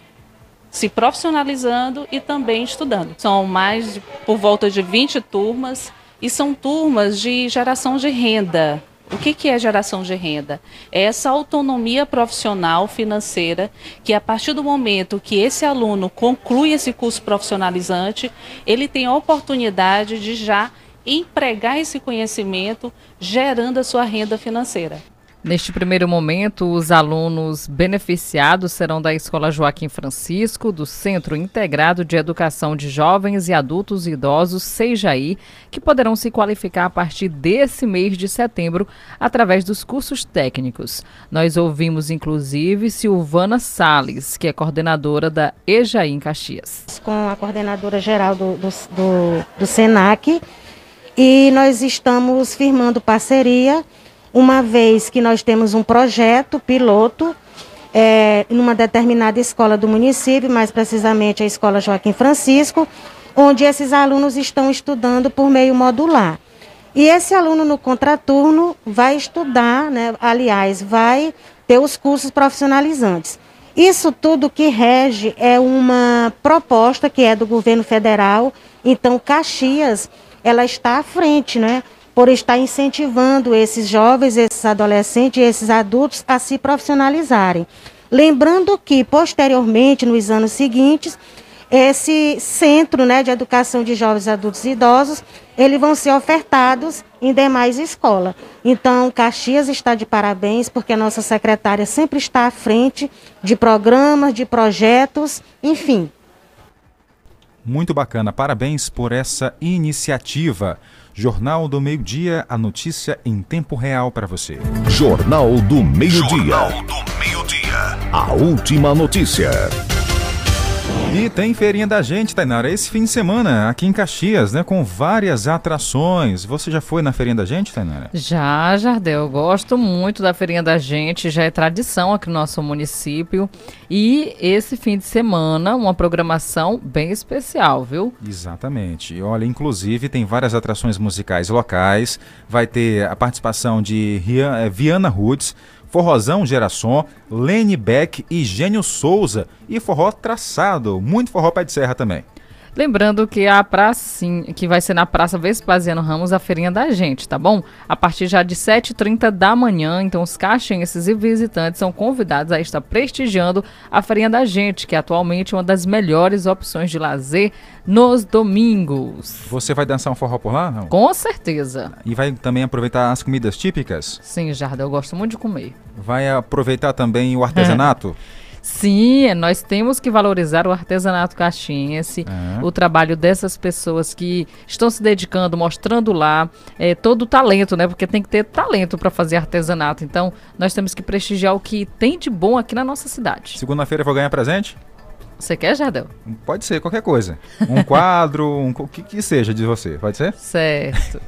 se 0.70 0.90
profissionalizando 0.90 2.08
e 2.12 2.20
também 2.20 2.64
estudando. 2.64 3.16
São 3.18 3.46
mais 3.46 3.96
de, 3.96 4.00
por 4.26 4.38
volta 4.38 4.70
de 4.70 4.82
20 4.82 5.22
turmas 5.22 5.92
e 6.22 6.30
são 6.30 6.54
turmas 6.54 7.20
de 7.20 7.48
geração 7.50 7.98
de 7.98 8.10
renda. 8.10 8.84
O 9.10 9.18
que, 9.18 9.34
que 9.34 9.48
é 9.48 9.58
geração 9.58 10.04
de 10.04 10.14
renda? 10.16 10.62
É 10.92 11.04
essa 11.04 11.30
autonomia 11.30 12.06
profissional 12.06 12.88
financeira 12.88 13.72
que, 14.04 14.14
a 14.14 14.20
partir 14.20 14.52
do 14.52 14.64
momento 14.64 15.22
que 15.24 15.40
esse 15.40 15.66
aluno 15.66 16.10
conclui 16.10 16.74
esse 16.74 16.92
curso 16.92 17.22
profissionalizante, 17.22 18.30
ele 18.66 18.88
tem 18.88 19.06
a 19.06 19.16
oportunidade 19.16 20.20
de 20.20 20.36
já 20.36 20.72
empregar 21.06 21.80
esse 21.80 22.02
conhecimento, 22.02 22.92
gerando 23.18 23.78
a 23.78 23.84
sua 23.84 24.04
renda 24.04 24.38
financeira. 24.38 25.02
Neste 25.48 25.72
primeiro 25.72 26.10
momento, 26.10 26.70
os 26.70 26.92
alunos 26.92 27.68
beneficiados 27.68 28.74
serão 28.74 29.02
da 29.02 29.14
Escola 29.14 29.50
Joaquim 29.50 29.88
Francisco, 29.88 30.74
do 30.74 30.86
Centro 30.86 31.38
Integrado 31.38 32.04
de 32.04 32.18
Educação 32.18 32.76
de 32.76 32.90
Jovens 32.90 33.48
e 33.48 33.54
Adultos 33.54 34.06
e 34.06 34.12
Idosos, 34.12 34.62
SEJAI, 34.64 35.38
que 35.72 35.80
poderão 35.80 36.18
se 36.18 36.30
qualificar 36.30 36.84
a 36.84 36.90
partir 36.90 37.30
desse 37.30 37.88
mês 37.88 38.18
de 38.18 38.28
setembro 38.28 38.86
através 39.18 39.64
dos 39.64 39.86
cursos 39.86 40.26
técnicos. 40.26 41.02
Nós 41.32 41.56
ouvimos, 41.56 42.12
inclusive, 42.12 42.92
Silvana 42.92 43.58
Sales, 43.58 44.36
que 44.36 44.50
é 44.50 44.54
coordenadora 44.54 45.30
da 45.30 45.54
EJAI 45.66 46.10
em 46.10 46.20
Caxias. 46.20 46.84
Com 47.02 47.30
a 47.30 47.38
coordenadora 47.38 48.02
geral 48.02 48.36
do, 48.36 48.58
do, 48.58 48.68
do, 48.68 49.46
do 49.60 49.66
SENAC, 49.66 50.42
e 51.18 51.52
nós 51.54 51.82
estamos 51.82 52.54
firmando 52.54 53.00
parceria 53.00 53.86
uma 54.38 54.62
vez 54.62 55.10
que 55.10 55.20
nós 55.20 55.42
temos 55.42 55.74
um 55.74 55.82
projeto 55.82 56.60
piloto 56.60 57.36
é, 57.92 58.46
numa 58.52 58.76
determinada 58.76 59.40
escola 59.40 59.76
do 59.76 59.88
município, 59.88 60.48
mais 60.48 60.70
precisamente 60.70 61.42
a 61.42 61.46
Escola 61.48 61.82
Joaquim 61.82 62.14
Francisco, 62.14 62.88
onde 63.36 63.64
esses 63.64 63.92
alunos 63.92 64.38
estão 64.38 64.70
estudando 64.70 65.32
por 65.32 65.50
meio 65.50 65.74
modular. 65.74 66.40
E 66.94 67.08
esse 67.08 67.34
aluno 67.34 67.66
no 67.66 67.80
contraturno 67.80 68.76
vai 68.86 69.16
estudar, 69.16 69.90
né, 69.90 70.14
aliás, 70.22 70.84
vai 70.84 71.34
ter 71.68 71.80
os 71.80 71.98
cursos 71.98 72.30
profissionalizantes. 72.30 73.40
Isso 73.76 74.12
tudo 74.12 74.52
que 74.52 74.68
rege 74.68 75.34
é 75.36 75.60
uma 75.60 76.32
proposta 76.44 77.10
que 77.10 77.24
é 77.24 77.36
do 77.36 77.48
governo 77.48 77.84
federal, 77.84 78.54
então 78.86 79.18
Caxias, 79.18 80.08
ela 80.44 80.64
está 80.64 81.00
à 81.00 81.04
frente, 81.04 81.58
né? 81.58 81.82
Por 82.18 82.30
estar 82.30 82.58
incentivando 82.58 83.54
esses 83.54 83.88
jovens, 83.88 84.38
esses 84.38 84.66
adolescentes 84.66 85.40
e 85.40 85.46
esses 85.46 85.70
adultos 85.70 86.26
a 86.28 86.40
se 86.40 86.58
profissionalizarem. 86.58 87.68
Lembrando 88.10 88.76
que, 88.76 89.04
posteriormente, 89.04 90.04
nos 90.04 90.32
anos 90.32 90.52
seguintes, 90.52 91.16
esse 91.70 92.40
centro 92.40 93.06
né, 93.06 93.22
de 93.22 93.30
educação 93.30 93.84
de 93.84 93.94
jovens, 93.94 94.28
adultos 94.28 94.66
e 94.66 94.70
idosos, 94.70 95.24
eles 95.56 95.80
vão 95.80 95.94
ser 95.94 96.12
ofertados 96.12 97.06
em 97.22 97.32
demais 97.32 97.78
escolas. 97.78 98.34
Então, 98.66 99.12
Caxias 99.12 99.70
está 99.70 99.94
de 99.94 100.04
parabéns, 100.04 100.70
porque 100.70 100.94
a 100.94 100.98
nossa 100.98 101.22
secretária 101.22 101.86
sempre 101.86 102.18
está 102.18 102.48
à 102.48 102.52
frente 102.52 103.12
de 103.44 103.56
programas, 103.56 104.34
de 104.34 104.44
projetos, 104.44 105.44
enfim. 105.62 106.10
Muito 107.64 107.94
bacana, 107.94 108.34
parabéns 108.34 108.90
por 108.90 109.12
essa 109.12 109.54
iniciativa. 109.62 110.80
Jornal 111.20 111.68
do 111.68 111.82
Meio-Dia, 111.82 112.46
a 112.48 112.60
notícia 112.60 113.18
em 113.26 113.42
tempo 113.42 113.76
real 113.76 114.12
para 114.12 114.28
você. 114.28 114.60
Jornal 114.88 115.60
do 115.62 115.84
Meio-Dia. 115.84 116.22
Jornal 116.22 116.84
do 116.84 117.18
Meio-Dia. 117.18 117.98
A 118.12 118.34
última 118.34 118.94
notícia. 118.94 119.50
E 121.14 121.30
tem 121.30 121.54
feirinha 121.54 121.88
da 121.88 122.02
gente, 122.02 122.36
Tainara, 122.36 122.70
esse 122.70 122.92
fim 122.92 123.04
de 123.04 123.10
semana 123.10 123.70
aqui 123.70 123.88
em 123.88 123.94
Caxias, 123.94 124.54
né, 124.54 124.64
com 124.64 124.84
várias 124.84 125.48
atrações. 125.48 126.46
Você 126.46 126.70
já 126.70 126.80
foi 126.80 127.02
na 127.02 127.12
feirinha 127.12 127.36
da 127.36 127.46
gente, 127.46 127.74
Tainara? 127.74 128.10
Já, 128.14 128.78
Jardel, 128.78 129.22
eu 129.22 129.30
gosto 129.30 129.78
muito 129.78 130.22
da 130.22 130.34
feirinha 130.34 130.62
da 130.62 130.78
gente, 130.78 131.30
já 131.32 131.44
é 131.44 131.50
tradição 131.50 132.14
aqui 132.14 132.28
no 132.28 132.34
nosso 132.34 132.62
município. 132.62 133.50
E 133.90 134.36
esse 134.40 134.78
fim 134.78 134.98
de 134.98 135.06
semana, 135.06 135.76
uma 135.76 135.94
programação 135.94 136.80
bem 136.84 137.10
especial, 137.10 137.84
viu? 137.84 138.14
Exatamente. 138.26 139.16
E 139.16 139.22
olha, 139.22 139.46
inclusive 139.46 140.10
tem 140.10 140.24
várias 140.24 140.54
atrações 140.54 140.98
musicais 141.00 141.50
locais, 141.50 142.20
vai 142.48 142.68
ter 142.68 143.08
a 143.08 143.16
participação 143.16 143.82
de 143.82 144.22
Rian, 144.24 144.56
eh, 144.58 144.70
Viana 144.70 145.10
Roots, 145.10 145.56
Forrozão 145.90 146.46
Geração, 146.46 147.06
Lene 147.30 147.78
Beck 147.78 148.26
e 148.30 148.44
Gênio 148.44 148.84
Souza. 148.84 149.48
E 149.68 149.80
forró 149.80 150.12
traçado, 150.12 151.02
muito 151.02 151.32
forró 151.32 151.52
pé 151.52 151.64
de 151.64 151.72
serra 151.72 151.96
também. 151.96 152.24
Lembrando 152.78 153.28
que 153.28 153.48
a 153.48 153.64
praça, 153.64 154.24
que 154.56 154.68
vai 154.68 154.80
ser 154.80 154.94
na 154.94 155.04
Praça 155.04 155.36
Vespasiano 155.36 156.00
Ramos, 156.00 156.32
a 156.32 156.38
feirinha 156.38 156.70
da 156.70 156.92
gente, 156.92 157.28
tá 157.28 157.36
bom? 157.40 157.64
A 157.90 157.96
partir 157.96 158.28
já 158.28 158.44
de 158.44 158.56
7h30 158.56 159.32
da 159.32 159.56
manhã, 159.56 160.04
então 160.04 160.22
os 160.22 160.38
caixenses 160.38 161.08
e 161.08 161.16
visitantes 161.16 161.80
são 161.80 161.92
convidados 161.92 162.52
a 162.52 162.62
estar 162.62 162.80
prestigiando 162.80 163.66
a 163.90 164.04
feirinha 164.04 164.30
da 164.30 164.46
gente, 164.46 164.86
que 164.86 164.94
é 164.94 165.00
atualmente 165.00 165.56
uma 165.56 165.64
das 165.64 165.88
melhores 165.88 166.46
opções 166.46 166.92
de 166.92 167.00
lazer 167.00 167.52
nos 167.84 168.24
domingos. 168.24 169.48
Você 169.50 169.74
vai 169.74 169.84
dançar 169.84 170.14
um 170.14 170.16
forró 170.16 170.38
por 170.38 170.54
lá? 170.54 170.70
Não? 170.70 170.86
Com 170.86 171.12
certeza. 171.16 171.94
E 172.06 172.14
vai 172.14 172.32
também 172.34 172.62
aproveitar 172.62 173.12
as 173.12 173.24
comidas 173.24 173.58
típicas? 173.58 174.20
Sim, 174.22 174.54
Jardim, 174.54 174.84
eu 174.84 174.90
gosto 174.92 175.16
muito 175.16 175.32
de 175.32 175.38
comer. 175.40 175.74
Vai 175.98 176.30
aproveitar 176.30 176.94
também 176.94 177.36
o 177.36 177.44
artesanato? 177.44 178.16
Sim, 178.62 179.34
nós 179.34 179.62
temos 179.62 180.00
que 180.00 180.12
valorizar 180.12 180.68
o 180.68 180.72
artesanato 180.72 181.36
caxiense, 181.36 182.26
é. 182.28 182.64
o 182.64 182.72
trabalho 182.72 183.16
dessas 183.16 183.58
pessoas 183.58 184.14
que 184.14 184.48
estão 184.66 184.90
se 184.90 185.02
dedicando, 185.02 185.58
mostrando 185.58 186.12
lá 186.12 186.50
é, 186.78 186.94
todo 186.94 187.24
o 187.24 187.26
talento, 187.26 187.76
né? 187.78 187.88
Porque 187.88 188.06
tem 188.06 188.22
que 188.22 188.30
ter 188.30 188.44
talento 188.44 188.98
para 188.98 189.10
fazer 189.10 189.38
artesanato. 189.38 190.04
Então, 190.04 190.34
nós 190.58 190.74
temos 190.74 190.94
que 190.94 191.02
prestigiar 191.02 191.56
o 191.56 191.60
que 191.60 191.86
tem 191.98 192.20
de 192.20 192.30
bom 192.30 192.58
aqui 192.58 192.76
na 192.76 192.84
nossa 192.84 193.08
cidade. 193.08 193.58
Segunda-feira 193.58 194.02
eu 194.02 194.06
vou 194.06 194.14
ganhar 194.14 194.30
presente? 194.30 194.78
Você 195.40 195.56
quer, 195.56 195.76
Jardel? 195.76 196.08
Pode 196.46 196.66
ser, 196.66 196.82
qualquer 196.82 197.02
coisa. 197.02 197.38
Um 197.70 197.84
quadro, 197.84 198.48
um, 198.58 198.74
o 198.78 198.88
que, 198.88 199.04
que 199.04 199.22
seja 199.22 199.54
de 199.54 199.66
você, 199.66 199.98
pode 199.98 200.18
ser? 200.18 200.34
Certo. 200.34 201.22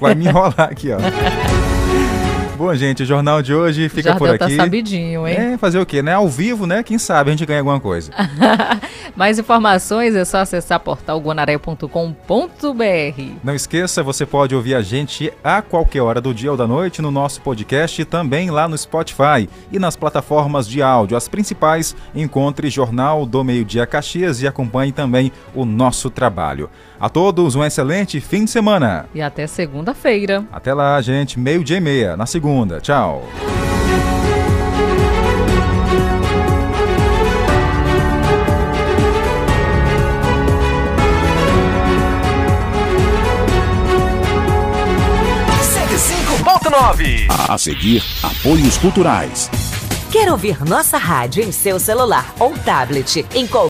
Vai 0.00 0.14
me 0.14 0.26
enrolar 0.26 0.68
aqui, 0.70 0.90
ó. 0.92 0.96
Bom, 2.56 2.74
gente, 2.74 3.02
o 3.02 3.06
jornal 3.06 3.42
de 3.42 3.52
hoje 3.52 3.86
fica 3.90 4.10
Jardel 4.10 4.18
por 4.18 4.38
tá 4.38 4.46
aqui. 4.46 4.56
tá 4.56 4.64
sabidinho, 4.64 5.28
hein? 5.28 5.36
É, 5.36 5.58
fazer 5.58 5.78
o 5.78 5.84
quê, 5.84 6.00
né? 6.00 6.14
Ao 6.14 6.26
vivo, 6.26 6.66
né? 6.66 6.82
Quem 6.82 6.98
sabe 6.98 7.28
a 7.28 7.32
gente 7.32 7.44
ganha 7.44 7.60
alguma 7.60 7.78
coisa. 7.78 8.10
Mais 9.14 9.38
informações 9.38 10.14
é 10.14 10.24
só 10.24 10.38
acessar 10.38 10.80
portalguanaré.com.br. 10.80 11.86
Não 13.44 13.54
esqueça, 13.54 14.02
você 14.02 14.24
pode 14.24 14.54
ouvir 14.54 14.74
a 14.74 14.82
gente 14.82 15.32
a 15.44 15.60
qualquer 15.60 16.00
hora 16.00 16.20
do 16.20 16.32
dia 16.32 16.50
ou 16.50 16.56
da 16.56 16.66
noite 16.66 17.02
no 17.02 17.10
nosso 17.10 17.40
podcast 17.42 18.00
e 18.00 18.04
também 18.04 18.50
lá 18.50 18.66
no 18.66 18.76
Spotify 18.76 19.48
e 19.70 19.78
nas 19.78 19.96
plataformas 19.96 20.66
de 20.66 20.82
áudio. 20.82 21.16
As 21.16 21.28
principais, 21.28 21.94
encontre 22.14 22.70
Jornal 22.70 23.26
do 23.26 23.44
Meio 23.44 23.64
Dia 23.64 23.86
Caxias 23.86 24.40
e 24.40 24.46
acompanhe 24.46 24.92
também 24.92 25.30
o 25.54 25.64
nosso 25.64 26.10
trabalho. 26.10 26.70
A 26.98 27.10
todos 27.10 27.54
um 27.54 27.62
excelente 27.62 28.20
fim 28.20 28.44
de 28.44 28.50
semana. 28.50 29.06
E 29.14 29.20
até 29.20 29.46
segunda-feira. 29.46 30.44
Até 30.50 30.72
lá, 30.72 30.98
gente. 31.02 31.38
Meio-dia 31.38 31.76
e 31.76 31.80
meia, 31.80 32.16
na 32.16 32.24
segunda. 32.46 32.80
Tchau. 32.80 33.24
A 47.48 47.58
seguir, 47.58 48.02
apoios 48.22 48.76
culturais. 48.78 49.50
Quer 50.12 50.30
ouvir 50.30 50.64
nossa 50.64 50.98
rádio 50.98 51.42
em 51.42 51.50
seu 51.50 51.80
celular 51.80 52.34
ou 52.38 52.52
tablet 52.58 53.26
em 53.34 53.46
qualquer 53.46 53.64